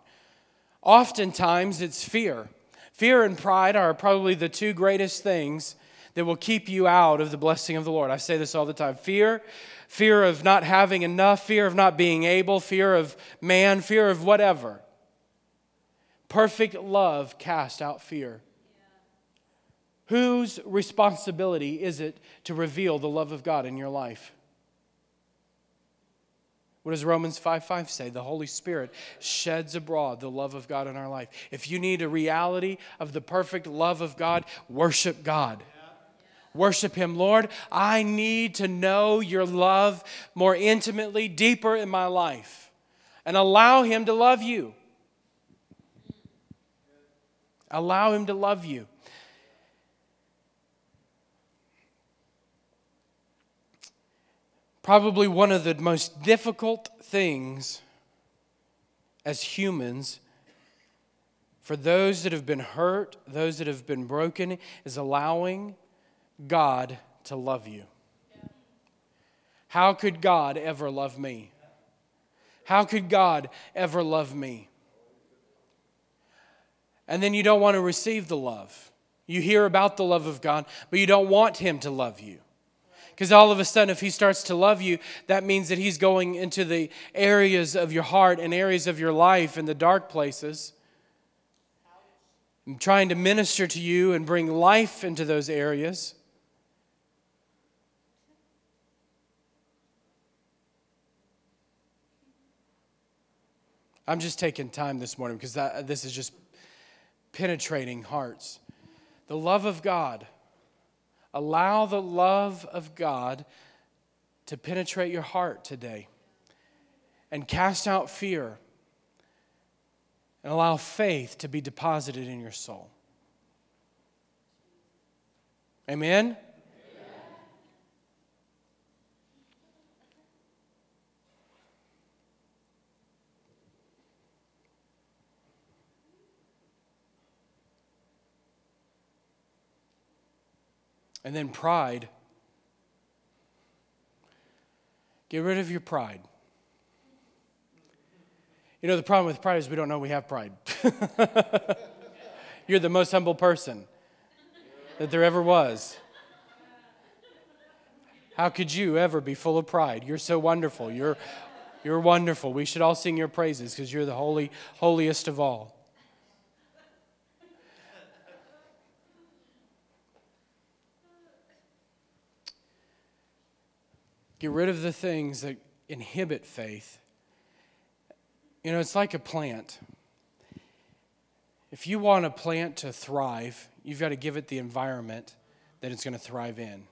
Oftentimes 0.82 1.80
it's 1.80 2.04
fear. 2.04 2.50
Fear 2.94 3.24
and 3.24 3.38
pride 3.38 3.76
are 3.76 3.94
probably 3.94 4.36
the 4.36 4.50
two 4.50 4.74
greatest 4.74 5.24
things 5.24 5.76
that 6.14 6.26
will 6.26 6.36
keep 6.36 6.70
you 6.70 6.88
out 6.88 7.22
of 7.22 7.32
the 7.32 7.38
blessing 7.38 7.76
of 7.76 7.86
the 7.86 7.92
Lord. 7.92 8.12
I 8.12 8.18
say 8.18 8.38
this 8.38 8.54
all 8.54 8.68
the 8.68 8.74
time. 8.74 8.96
Fear, 8.96 9.42
fear 9.88 10.24
of 10.24 10.44
not 10.44 10.64
having 10.64 11.02
enough, 11.02 11.46
fear 11.46 11.66
of 11.66 11.74
not 11.74 11.98
being 11.98 12.24
able, 12.24 12.60
fear 12.60 12.96
of 12.96 13.18
man, 13.42 13.82
fear 13.82 14.10
of 14.10 14.24
whatever. 14.24 14.80
Perfect 16.30 16.76
love 16.76 17.40
cast 17.40 17.82
out 17.82 18.02
fear. 18.02 18.42
Whose 20.08 20.60
responsibility 20.64 21.82
is 21.82 22.00
it 22.00 22.18
to 22.44 22.54
reveal 22.54 23.00
the 23.00 23.10
love 23.10 23.32
of 23.32 23.44
God 23.44 23.66
in 23.66 23.76
your 23.76 23.90
life? 23.90 24.32
What 26.84 26.92
does 26.92 27.06
Romans 27.06 27.38
5 27.38 27.64
5 27.64 27.90
say? 27.90 28.10
The 28.10 28.24
Holy 28.24 28.46
Spirit 28.46 28.94
sheds 29.20 29.74
abroad 29.74 30.20
the 30.20 30.30
love 30.30 30.54
of 30.54 30.68
God 30.68 30.88
in 30.88 30.98
our 30.98 31.08
life. 31.08 31.30
If 31.50 31.72
you 31.72 31.80
need 31.80 32.02
a 32.02 32.10
reality 32.10 32.78
of 33.00 33.14
the 33.14 33.22
perfect 33.22 33.68
love 33.68 34.02
of 34.02 34.18
God, 34.18 34.44
worship 34.70 35.24
God. 35.24 35.64
Worship 36.54 36.94
Him. 36.94 37.16
Lord, 37.16 37.48
I 37.72 38.04
need 38.04 38.56
to 38.56 38.68
know 38.68 39.22
your 39.22 39.46
love 39.46 40.04
more 40.36 40.56
intimately, 40.56 41.28
deeper 41.28 41.76
in 41.76 41.90
my 41.90 42.06
life, 42.08 42.70
and 43.26 43.36
allow 43.36 43.84
Him 43.84 44.06
to 44.06 44.14
love 44.14 44.42
you. 44.42 44.74
Allow 47.72 48.12
Him 48.12 48.28
to 48.28 48.34
love 48.34 48.66
you. 48.66 48.88
Probably 54.84 55.30
one 55.30 55.52
of 55.52 55.64
the 55.64 55.76
most 55.76 56.22
difficult 56.24 56.90
things 57.02 57.82
as 59.26 59.42
humans 59.42 60.20
for 61.62 61.78
those 61.78 62.24
that 62.24 62.34
have 62.34 62.46
been 62.46 62.60
hurt, 62.60 63.16
those 63.26 63.58
that 63.60 63.68
have 63.68 63.88
been 63.88 64.04
broken, 64.04 64.58
is 64.84 64.98
allowing 64.98 65.76
God 66.46 66.98
to 67.24 67.38
love 67.38 67.66
you. 67.66 67.84
How 69.70 69.94
could 69.94 70.22
God 70.22 70.58
ever 70.58 70.92
love 70.92 71.18
me? 71.18 71.52
How 72.66 72.84
could 72.84 73.10
God 73.10 73.50
ever 73.74 74.04
love 74.04 74.36
me? 74.36 74.68
And 77.08 77.24
then 77.24 77.34
you 77.34 77.44
don't 77.44 77.62
want 77.62 77.76
to 77.76 77.82
receive 77.82 78.28
the 78.28 78.38
love. 78.38 78.92
You 79.26 79.40
hear 79.40 79.66
about 79.66 79.96
the 79.96 80.04
love 80.04 80.26
of 80.26 80.42
God, 80.42 80.66
but 80.90 81.00
you 81.00 81.06
don't 81.06 81.30
want 81.30 81.58
Him 81.58 81.80
to 81.80 81.90
love 81.90 82.20
you. 82.20 82.40
Because 83.14 83.32
all 83.32 83.52
of 83.52 83.60
a 83.60 83.66
sudden, 83.66 83.92
if 83.92 84.00
he 84.00 84.10
starts 84.10 84.44
to 84.44 84.56
love 84.56 84.82
you, 84.82 84.98
that 85.28 85.44
means 85.44 85.70
that 85.70 85.78
he's 85.78 86.00
going 86.00 86.34
into 86.34 86.66
the 86.66 86.90
areas 87.14 87.76
of 87.76 87.94
your 87.94 88.04
heart 88.04 88.40
and 88.40 88.54
areas 88.54 88.88
of 88.88 89.00
your 89.00 89.12
life 89.12 89.56
and 89.56 89.68
the 89.68 89.76
dark 89.76 90.10
places, 90.10 90.74
and 92.66 92.82
trying 92.82 93.10
to 93.10 93.16
minister 93.16 93.68
to 93.68 93.80
you 93.80 94.14
and 94.14 94.26
bring 94.26 94.48
life 94.48 95.04
into 95.04 95.26
those 95.26 95.50
areas. 95.50 96.16
I'm 104.08 104.20
just 104.20 104.40
taking 104.40 104.70
time 104.70 105.00
this 105.00 105.18
morning 105.18 105.38
because 105.38 105.54
that, 105.54 105.88
this 105.88 106.04
is 106.04 106.12
just 106.12 106.34
penetrating 107.32 108.04
hearts. 108.04 108.60
The 109.28 109.38
love 109.38 109.66
of 109.66 109.82
God 109.82 110.26
Allow 111.34 111.86
the 111.86 112.02
love 112.02 112.66
of 112.72 112.96
God 112.96 113.46
to 114.46 114.58
penetrate 114.58 115.12
your 115.12 115.22
heart 115.22 115.64
today 115.64 116.08
and 117.32 117.48
cast 117.48 117.88
out 117.88 118.10
fear 118.10 118.58
and 120.44 120.52
allow 120.52 120.78
faith 120.78 121.38
to 121.40 121.48
be 121.48 121.62
deposited 121.62 122.28
in 122.28 122.40
your 122.40 122.52
soul. 122.52 122.90
Amen? 125.90 126.38
And 141.24 141.36
then 141.36 141.50
pride. 141.50 142.10
Get 145.30 145.40
rid 145.40 145.58
of 145.58 145.72
your 145.72 145.80
pride. 145.80 146.22
You 148.82 148.90
know, 148.90 148.98
the 148.98 149.04
problem 149.04 149.28
with 149.28 149.42
pride 149.42 149.58
is 149.58 149.70
we 149.70 149.78
don't 149.78 149.88
know 149.88 149.98
we 149.98 150.10
have 150.10 150.28
pride. 150.28 150.52
You're 152.68 152.80
the 152.80 152.90
most 152.90 153.12
humble 153.12 153.34
person 153.34 153.86
that 154.98 155.10
there 155.10 155.24
ever 155.24 155.42
was. 155.42 155.98
How 158.36 158.50
could 158.50 158.74
you 158.74 158.98
ever 158.98 159.22
be 159.22 159.36
full 159.36 159.58
of 159.58 159.68
pride? 159.68 160.04
You're 160.06 160.18
so 160.18 160.40
wonderful. 160.40 160.92
You're, 160.92 161.18
you're 161.84 162.00
wonderful. 162.00 162.52
We 162.52 162.66
should 162.66 162.82
all 162.82 162.96
sing 162.96 163.16
your 163.16 163.28
praises 163.28 163.74
because 163.74 163.94
you're 163.94 164.06
the 164.06 164.16
holy, 164.16 164.52
holiest 164.78 165.28
of 165.28 165.40
all. 165.40 165.76
Get 174.44 174.52
rid 174.52 174.68
of 174.68 174.82
the 174.82 174.92
things 174.92 175.40
that 175.44 175.56
inhibit 175.88 176.46
faith. 176.46 177.00
You 178.62 178.74
know, 178.74 178.80
it's 178.82 178.94
like 178.94 179.14
a 179.14 179.20
plant. 179.20 179.80
If 181.72 181.88
you 181.88 181.98
want 181.98 182.26
a 182.26 182.30
plant 182.30 182.76
to 182.80 182.92
thrive, 182.92 183.70
you've 183.86 184.02
got 184.02 184.10
to 184.10 184.18
give 184.18 184.36
it 184.36 184.50
the 184.50 184.58
environment 184.58 185.34
that 185.80 185.94
it's 185.94 186.04
going 186.04 186.14
to 186.14 186.20
thrive 186.20 186.60
in. 186.60 186.84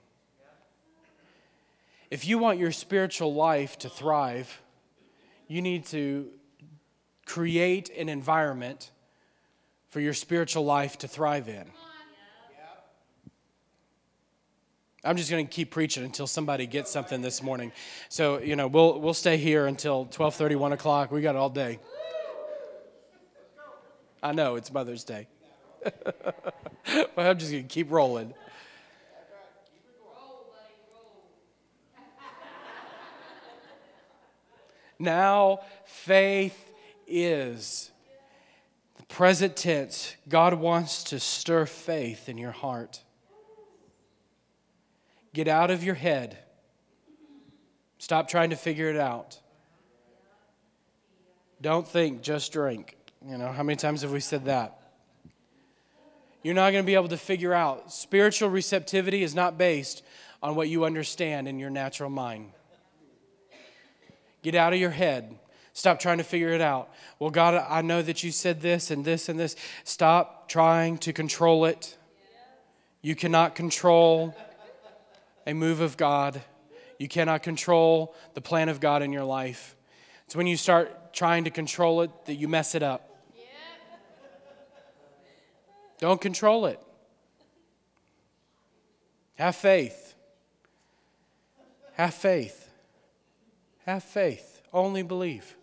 If 2.10 2.26
you 2.26 2.38
want 2.38 2.58
your 2.58 2.72
spiritual 2.72 3.34
life 3.34 3.78
to 3.80 3.90
thrive, 3.90 4.62
you 5.46 5.60
need 5.60 5.84
to 5.88 6.30
create 7.26 7.90
an 7.90 8.08
environment 8.08 8.90
for 9.90 10.00
your 10.00 10.14
spiritual 10.14 10.64
life 10.64 10.96
to 11.00 11.06
thrive 11.06 11.50
in. 11.50 11.66
I'm 15.04 15.16
just 15.16 15.30
going 15.30 15.44
to 15.44 15.52
keep 15.52 15.72
preaching 15.72 16.04
until 16.04 16.28
somebody 16.28 16.66
gets 16.66 16.90
something 16.90 17.22
this 17.22 17.42
morning. 17.42 17.72
So, 18.08 18.38
you 18.38 18.54
know, 18.54 18.68
we'll, 18.68 19.00
we'll 19.00 19.14
stay 19.14 19.36
here 19.36 19.66
until 19.66 20.06
12:30, 20.06 20.56
1 20.56 20.72
o'clock. 20.72 21.10
We 21.10 21.22
got 21.22 21.34
all 21.34 21.50
day. 21.50 21.80
I 24.22 24.32
know, 24.32 24.54
it's 24.54 24.72
Mother's 24.72 25.02
Day. 25.02 25.26
but 25.82 27.16
I'm 27.16 27.36
just 27.38 27.50
going 27.50 27.64
to 27.64 27.68
keep 27.68 27.90
rolling. 27.90 28.32
Now, 35.00 35.62
faith 35.84 36.72
is. 37.08 37.90
The 38.98 39.02
present 39.06 39.56
tense, 39.56 40.14
God 40.28 40.54
wants 40.54 41.02
to 41.04 41.18
stir 41.18 41.66
faith 41.66 42.28
in 42.28 42.38
your 42.38 42.52
heart. 42.52 43.02
Get 45.34 45.48
out 45.48 45.70
of 45.70 45.82
your 45.82 45.94
head. 45.94 46.38
Stop 47.98 48.28
trying 48.28 48.50
to 48.50 48.56
figure 48.56 48.90
it 48.90 48.96
out. 48.96 49.38
Don't 51.60 51.86
think, 51.86 52.22
just 52.22 52.52
drink. 52.52 52.96
You 53.26 53.38
know, 53.38 53.52
how 53.52 53.62
many 53.62 53.76
times 53.76 54.02
have 54.02 54.10
we 54.10 54.20
said 54.20 54.46
that? 54.46 54.78
You're 56.42 56.54
not 56.54 56.72
going 56.72 56.82
to 56.82 56.86
be 56.86 56.96
able 56.96 57.08
to 57.08 57.16
figure 57.16 57.54
out. 57.54 57.92
Spiritual 57.92 58.50
receptivity 58.50 59.22
is 59.22 59.34
not 59.34 59.56
based 59.56 60.02
on 60.42 60.56
what 60.56 60.68
you 60.68 60.84
understand 60.84 61.46
in 61.46 61.58
your 61.60 61.70
natural 61.70 62.10
mind. 62.10 62.50
Get 64.42 64.56
out 64.56 64.72
of 64.72 64.80
your 64.80 64.90
head. 64.90 65.38
Stop 65.72 66.00
trying 66.00 66.18
to 66.18 66.24
figure 66.24 66.50
it 66.50 66.60
out. 66.60 66.90
Well, 67.18 67.30
God, 67.30 67.64
I 67.68 67.80
know 67.80 68.02
that 68.02 68.24
you 68.24 68.32
said 68.32 68.60
this 68.60 68.90
and 68.90 69.04
this 69.04 69.28
and 69.28 69.38
this. 69.38 69.54
Stop 69.84 70.48
trying 70.48 70.98
to 70.98 71.12
control 71.12 71.64
it. 71.64 71.96
You 73.00 73.14
cannot 73.14 73.54
control 73.54 74.34
a 75.46 75.54
move 75.54 75.80
of 75.80 75.96
God. 75.96 76.40
You 76.98 77.08
cannot 77.08 77.42
control 77.42 78.14
the 78.34 78.40
plan 78.40 78.68
of 78.68 78.80
God 78.80 79.02
in 79.02 79.12
your 79.12 79.24
life. 79.24 79.76
It's 80.26 80.36
when 80.36 80.46
you 80.46 80.56
start 80.56 81.12
trying 81.12 81.44
to 81.44 81.50
control 81.50 82.02
it 82.02 82.10
that 82.26 82.34
you 82.34 82.48
mess 82.48 82.74
it 82.74 82.82
up. 82.82 83.08
Don't 85.98 86.20
control 86.20 86.66
it. 86.66 86.80
Have 89.36 89.54
faith. 89.56 90.14
Have 91.94 92.14
faith. 92.14 92.68
Have 93.86 94.02
faith. 94.02 94.62
Only 94.72 95.02
believe. 95.02 95.56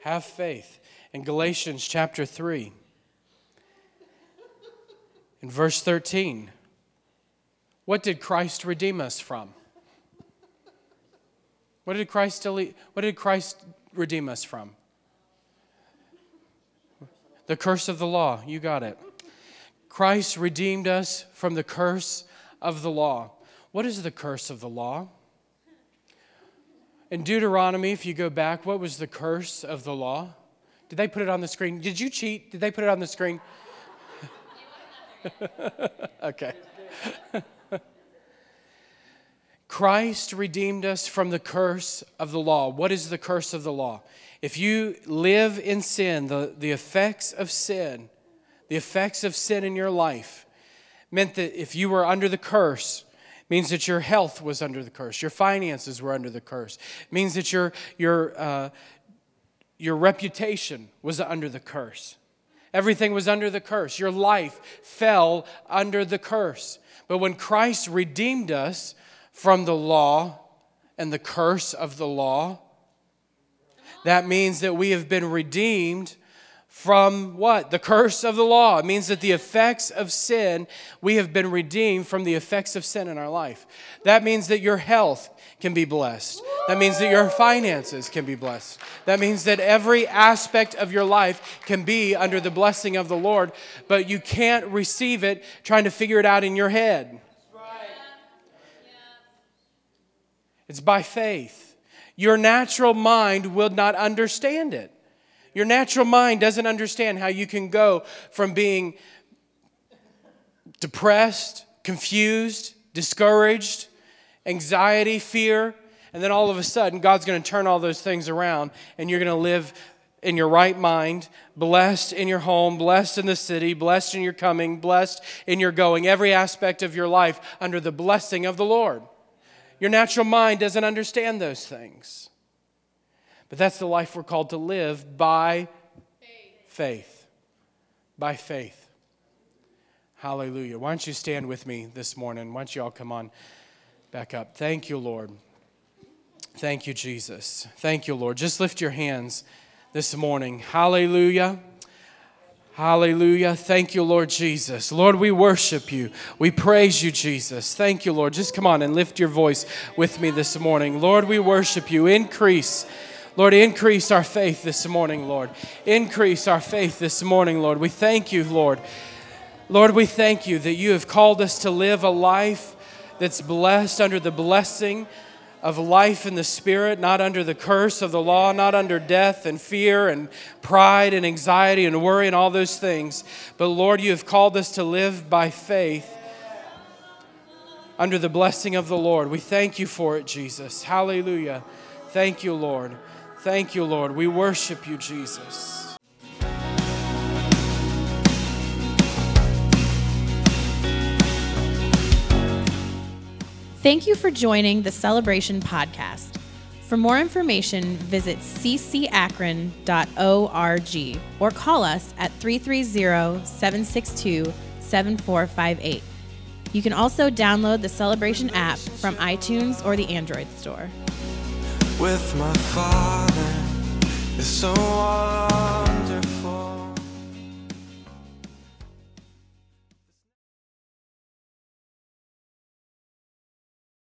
Have 0.00 0.24
faith. 0.24 0.78
In 1.12 1.24
Galatians 1.24 1.86
chapter 1.86 2.24
3, 2.26 2.72
in 5.40 5.50
verse 5.50 5.80
13, 5.80 6.50
what 7.84 8.02
did 8.02 8.20
Christ 8.20 8.64
redeem 8.64 9.00
us 9.00 9.18
from? 9.18 9.54
What 11.84 11.96
did 11.96 12.08
Christ, 12.08 12.42
delete, 12.42 12.76
what 12.92 13.02
did 13.02 13.16
Christ 13.16 13.64
redeem 13.94 14.28
us 14.28 14.44
from? 14.44 14.72
The 17.46 17.56
curse 17.56 17.88
of 17.88 17.98
the 17.98 18.06
law. 18.06 18.42
You 18.46 18.60
got 18.60 18.82
it. 18.82 18.98
Christ 19.88 20.36
redeemed 20.36 20.86
us 20.86 21.24
from 21.32 21.54
the 21.54 21.64
curse 21.64 22.24
of 22.60 22.82
the 22.82 22.90
law. 22.90 23.30
What 23.72 23.86
is 23.86 24.02
the 24.02 24.10
curse 24.10 24.50
of 24.50 24.60
the 24.60 24.68
law? 24.68 25.08
In 27.10 27.22
Deuteronomy, 27.22 27.92
if 27.92 28.04
you 28.04 28.12
go 28.12 28.28
back, 28.28 28.66
what 28.66 28.80
was 28.80 28.98
the 28.98 29.06
curse 29.06 29.64
of 29.64 29.82
the 29.82 29.94
law? 29.94 30.28
Did 30.90 30.96
they 30.96 31.08
put 31.08 31.22
it 31.22 31.28
on 31.28 31.40
the 31.40 31.48
screen? 31.48 31.80
Did 31.80 31.98
you 31.98 32.10
cheat? 32.10 32.50
Did 32.50 32.60
they 32.60 32.70
put 32.70 32.84
it 32.84 32.90
on 32.90 33.00
the 33.00 33.06
screen? 33.06 33.40
okay. 36.22 36.52
Christ 39.68 40.34
redeemed 40.34 40.84
us 40.84 41.08
from 41.08 41.30
the 41.30 41.38
curse 41.38 42.04
of 42.18 42.30
the 42.30 42.38
law. 42.38 42.68
What 42.68 42.92
is 42.92 43.08
the 43.08 43.18
curse 43.18 43.54
of 43.54 43.62
the 43.62 43.72
law? 43.72 44.02
If 44.42 44.58
you 44.58 44.96
live 45.06 45.58
in 45.58 45.80
sin, 45.80 46.26
the, 46.26 46.54
the 46.58 46.72
effects 46.72 47.32
of 47.32 47.50
sin, 47.50 48.10
the 48.68 48.76
effects 48.76 49.24
of 49.24 49.34
sin 49.34 49.64
in 49.64 49.74
your 49.74 49.90
life 49.90 50.44
meant 51.10 51.36
that 51.36 51.58
if 51.58 51.74
you 51.74 51.88
were 51.88 52.04
under 52.04 52.28
the 52.28 52.38
curse, 52.38 53.04
means 53.50 53.70
that 53.70 53.88
your 53.88 54.00
health 54.00 54.42
was 54.42 54.60
under 54.60 54.82
the 54.82 54.90
curse, 54.90 55.22
your 55.22 55.30
finances 55.30 56.02
were 56.02 56.12
under 56.12 56.30
the 56.30 56.40
curse. 56.40 56.76
It 57.02 57.12
means 57.12 57.34
that 57.34 57.52
your 57.52 57.72
your 57.96 58.38
uh, 58.38 58.70
your 59.78 59.96
reputation 59.96 60.88
was 61.02 61.20
under 61.20 61.48
the 61.48 61.60
curse. 61.60 62.16
Everything 62.74 63.12
was 63.12 63.28
under 63.28 63.48
the 63.48 63.60
curse. 63.60 63.98
Your 63.98 64.10
life 64.10 64.60
fell 64.82 65.46
under 65.68 66.04
the 66.04 66.18
curse. 66.18 66.78
But 67.06 67.18
when 67.18 67.34
Christ 67.34 67.88
redeemed 67.88 68.50
us 68.50 68.94
from 69.32 69.64
the 69.64 69.74
law 69.74 70.40
and 70.98 71.12
the 71.12 71.18
curse 71.18 71.72
of 71.72 71.96
the 71.96 72.06
law, 72.06 72.60
that 74.04 74.26
means 74.26 74.60
that 74.60 74.74
we 74.74 74.90
have 74.90 75.08
been 75.08 75.30
redeemed 75.30 76.16
from 76.78 77.36
what? 77.36 77.72
The 77.72 77.78
curse 77.80 78.22
of 78.22 78.36
the 78.36 78.44
law. 78.44 78.78
It 78.78 78.84
means 78.84 79.08
that 79.08 79.20
the 79.20 79.32
effects 79.32 79.90
of 79.90 80.12
sin, 80.12 80.68
we 81.00 81.16
have 81.16 81.32
been 81.32 81.50
redeemed 81.50 82.06
from 82.06 82.22
the 82.22 82.34
effects 82.34 82.76
of 82.76 82.84
sin 82.84 83.08
in 83.08 83.18
our 83.18 83.28
life. 83.28 83.66
That 84.04 84.22
means 84.22 84.46
that 84.46 84.60
your 84.60 84.76
health 84.76 85.28
can 85.58 85.74
be 85.74 85.84
blessed. 85.84 86.40
That 86.68 86.78
means 86.78 87.00
that 87.00 87.10
your 87.10 87.30
finances 87.30 88.08
can 88.08 88.24
be 88.24 88.36
blessed. 88.36 88.78
That 89.06 89.18
means 89.18 89.42
that 89.42 89.58
every 89.58 90.06
aspect 90.06 90.76
of 90.76 90.92
your 90.92 91.02
life 91.02 91.58
can 91.66 91.82
be 91.82 92.14
under 92.14 92.38
the 92.38 92.48
blessing 92.48 92.96
of 92.96 93.08
the 93.08 93.16
Lord, 93.16 93.50
but 93.88 94.08
you 94.08 94.20
can't 94.20 94.64
receive 94.66 95.24
it 95.24 95.42
trying 95.64 95.82
to 95.82 95.90
figure 95.90 96.20
it 96.20 96.26
out 96.26 96.44
in 96.44 96.54
your 96.54 96.68
head. 96.68 97.20
It's 100.68 100.78
by 100.78 101.02
faith. 101.02 101.76
Your 102.14 102.36
natural 102.36 102.94
mind 102.94 103.52
will 103.52 103.70
not 103.70 103.96
understand 103.96 104.74
it. 104.74 104.92
Your 105.54 105.64
natural 105.64 106.04
mind 106.04 106.40
doesn't 106.40 106.66
understand 106.66 107.18
how 107.18 107.28
you 107.28 107.46
can 107.46 107.68
go 107.68 108.04
from 108.30 108.54
being 108.54 108.94
depressed, 110.80 111.64
confused, 111.82 112.74
discouraged, 112.94 113.88
anxiety, 114.46 115.18
fear, 115.18 115.74
and 116.12 116.22
then 116.22 116.30
all 116.30 116.50
of 116.50 116.58
a 116.58 116.62
sudden 116.62 117.00
God's 117.00 117.24
going 117.24 117.42
to 117.42 117.48
turn 117.48 117.66
all 117.66 117.78
those 117.78 118.00
things 118.00 118.28
around 118.28 118.70
and 118.96 119.10
you're 119.10 119.18
going 119.18 119.28
to 119.28 119.34
live 119.34 119.72
in 120.22 120.36
your 120.36 120.48
right 120.48 120.76
mind, 120.76 121.28
blessed 121.56 122.12
in 122.12 122.26
your 122.26 122.40
home, 122.40 122.76
blessed 122.76 123.18
in 123.18 123.26
the 123.26 123.36
city, 123.36 123.72
blessed 123.72 124.14
in 124.14 124.22
your 124.22 124.32
coming, 124.32 124.80
blessed 124.80 125.22
in 125.46 125.60
your 125.60 125.70
going, 125.70 126.06
every 126.06 126.32
aspect 126.32 126.82
of 126.82 126.96
your 126.96 127.06
life 127.06 127.40
under 127.60 127.78
the 127.78 127.92
blessing 127.92 128.44
of 128.44 128.56
the 128.56 128.64
Lord. 128.64 129.02
Your 129.78 129.90
natural 129.90 130.24
mind 130.24 130.58
doesn't 130.58 130.82
understand 130.82 131.40
those 131.40 131.66
things. 131.66 132.30
But 133.48 133.58
that's 133.58 133.78
the 133.78 133.86
life 133.86 134.14
we're 134.14 134.22
called 134.22 134.50
to 134.50 134.56
live 134.56 135.16
by 135.16 135.68
faith. 136.20 136.28
faith. 136.68 137.26
By 138.18 138.36
faith. 138.36 138.88
Hallelujah. 140.16 140.78
Why 140.78 140.90
don't 140.90 141.06
you 141.06 141.12
stand 141.12 141.46
with 141.46 141.66
me 141.66 141.86
this 141.94 142.16
morning? 142.16 142.52
Why 142.52 142.60
don't 142.62 142.74
you 142.74 142.82
all 142.82 142.90
come 142.90 143.12
on 143.12 143.30
back 144.10 144.34
up? 144.34 144.56
Thank 144.56 144.88
you, 144.88 144.98
Lord. 144.98 145.30
Thank 146.56 146.86
you, 146.88 146.94
Jesus. 146.94 147.68
Thank 147.76 148.08
you, 148.08 148.16
Lord. 148.16 148.36
Just 148.36 148.58
lift 148.58 148.80
your 148.80 148.90
hands 148.90 149.44
this 149.92 150.16
morning. 150.16 150.58
Hallelujah. 150.58 151.60
Hallelujah. 152.72 153.56
Thank 153.56 153.94
you, 153.94 154.02
Lord 154.02 154.28
Jesus. 154.28 154.92
Lord, 154.92 155.16
we 155.16 155.30
worship 155.30 155.90
you. 155.90 156.10
We 156.38 156.50
praise 156.50 157.02
you, 157.02 157.10
Jesus. 157.10 157.74
Thank 157.74 158.04
you, 158.04 158.12
Lord. 158.12 158.32
Just 158.32 158.54
come 158.54 158.66
on 158.66 158.82
and 158.82 158.94
lift 158.94 159.18
your 159.18 159.28
voice 159.28 159.66
with 159.96 160.20
me 160.20 160.30
this 160.30 160.58
morning. 160.58 161.00
Lord, 161.00 161.24
we 161.24 161.38
worship 161.38 161.90
you. 161.90 162.06
Increase. 162.06 162.86
Lord, 163.38 163.54
increase 163.54 164.10
our 164.10 164.24
faith 164.24 164.64
this 164.64 164.84
morning, 164.88 165.28
Lord. 165.28 165.50
Increase 165.86 166.48
our 166.48 166.60
faith 166.60 166.98
this 166.98 167.22
morning, 167.22 167.60
Lord. 167.60 167.78
We 167.78 167.88
thank 167.88 168.32
you, 168.32 168.42
Lord. 168.42 168.80
Lord, 169.68 169.92
we 169.92 170.06
thank 170.06 170.48
you 170.48 170.58
that 170.58 170.74
you 170.74 170.90
have 170.90 171.06
called 171.06 171.40
us 171.40 171.60
to 171.60 171.70
live 171.70 172.02
a 172.02 172.10
life 172.10 172.74
that's 173.20 173.40
blessed 173.40 174.00
under 174.00 174.18
the 174.18 174.32
blessing 174.32 175.06
of 175.62 175.78
life 175.78 176.26
in 176.26 176.34
the 176.34 176.42
Spirit, 176.42 176.98
not 176.98 177.20
under 177.20 177.44
the 177.44 177.54
curse 177.54 178.02
of 178.02 178.10
the 178.10 178.20
law, 178.20 178.50
not 178.50 178.74
under 178.74 178.98
death 178.98 179.46
and 179.46 179.60
fear 179.60 180.08
and 180.08 180.28
pride 180.60 181.14
and 181.14 181.24
anxiety 181.24 181.86
and 181.86 182.02
worry 182.02 182.26
and 182.26 182.34
all 182.34 182.50
those 182.50 182.76
things. 182.76 183.22
But 183.56 183.68
Lord, 183.68 184.00
you 184.00 184.10
have 184.10 184.26
called 184.26 184.56
us 184.56 184.72
to 184.72 184.82
live 184.82 185.30
by 185.30 185.50
faith 185.50 186.12
under 188.00 188.18
the 188.18 188.28
blessing 188.28 188.74
of 188.74 188.88
the 188.88 188.98
Lord. 188.98 189.30
We 189.30 189.38
thank 189.38 189.78
you 189.78 189.86
for 189.86 190.16
it, 190.16 190.26
Jesus. 190.26 190.82
Hallelujah. 190.82 191.62
Thank 192.08 192.42
you, 192.42 192.52
Lord. 192.52 192.96
Thank 193.40 193.74
you, 193.74 193.84
Lord. 193.84 194.16
We 194.16 194.26
worship 194.26 194.88
you, 194.88 194.98
Jesus. 194.98 195.96
Thank 203.80 204.06
you 204.08 204.16
for 204.16 204.30
joining 204.30 204.82
the 204.82 204.90
Celebration 204.90 205.60
Podcast. 205.60 206.36
For 206.88 206.96
more 206.96 207.20
information, 207.20 207.96
visit 207.98 208.38
ccakron.org 208.38 209.80
or 211.38 211.50
call 211.52 211.84
us 211.84 212.12
at 212.18 212.32
330 212.32 213.44
762 213.46 214.52
7458. 214.80 216.02
You 216.72 216.82
can 216.82 216.92
also 216.92 217.30
download 217.30 217.82
the 217.82 217.88
Celebration 217.88 218.50
app 218.50 218.78
from 218.78 219.14
iTunes 219.16 219.84
or 219.86 219.96
the 219.96 220.08
Android 220.08 220.48
store. 220.56 220.90
With 221.98 222.36
my 222.36 222.52
father. 222.74 223.52
Is 224.38 224.46
so 224.46 224.72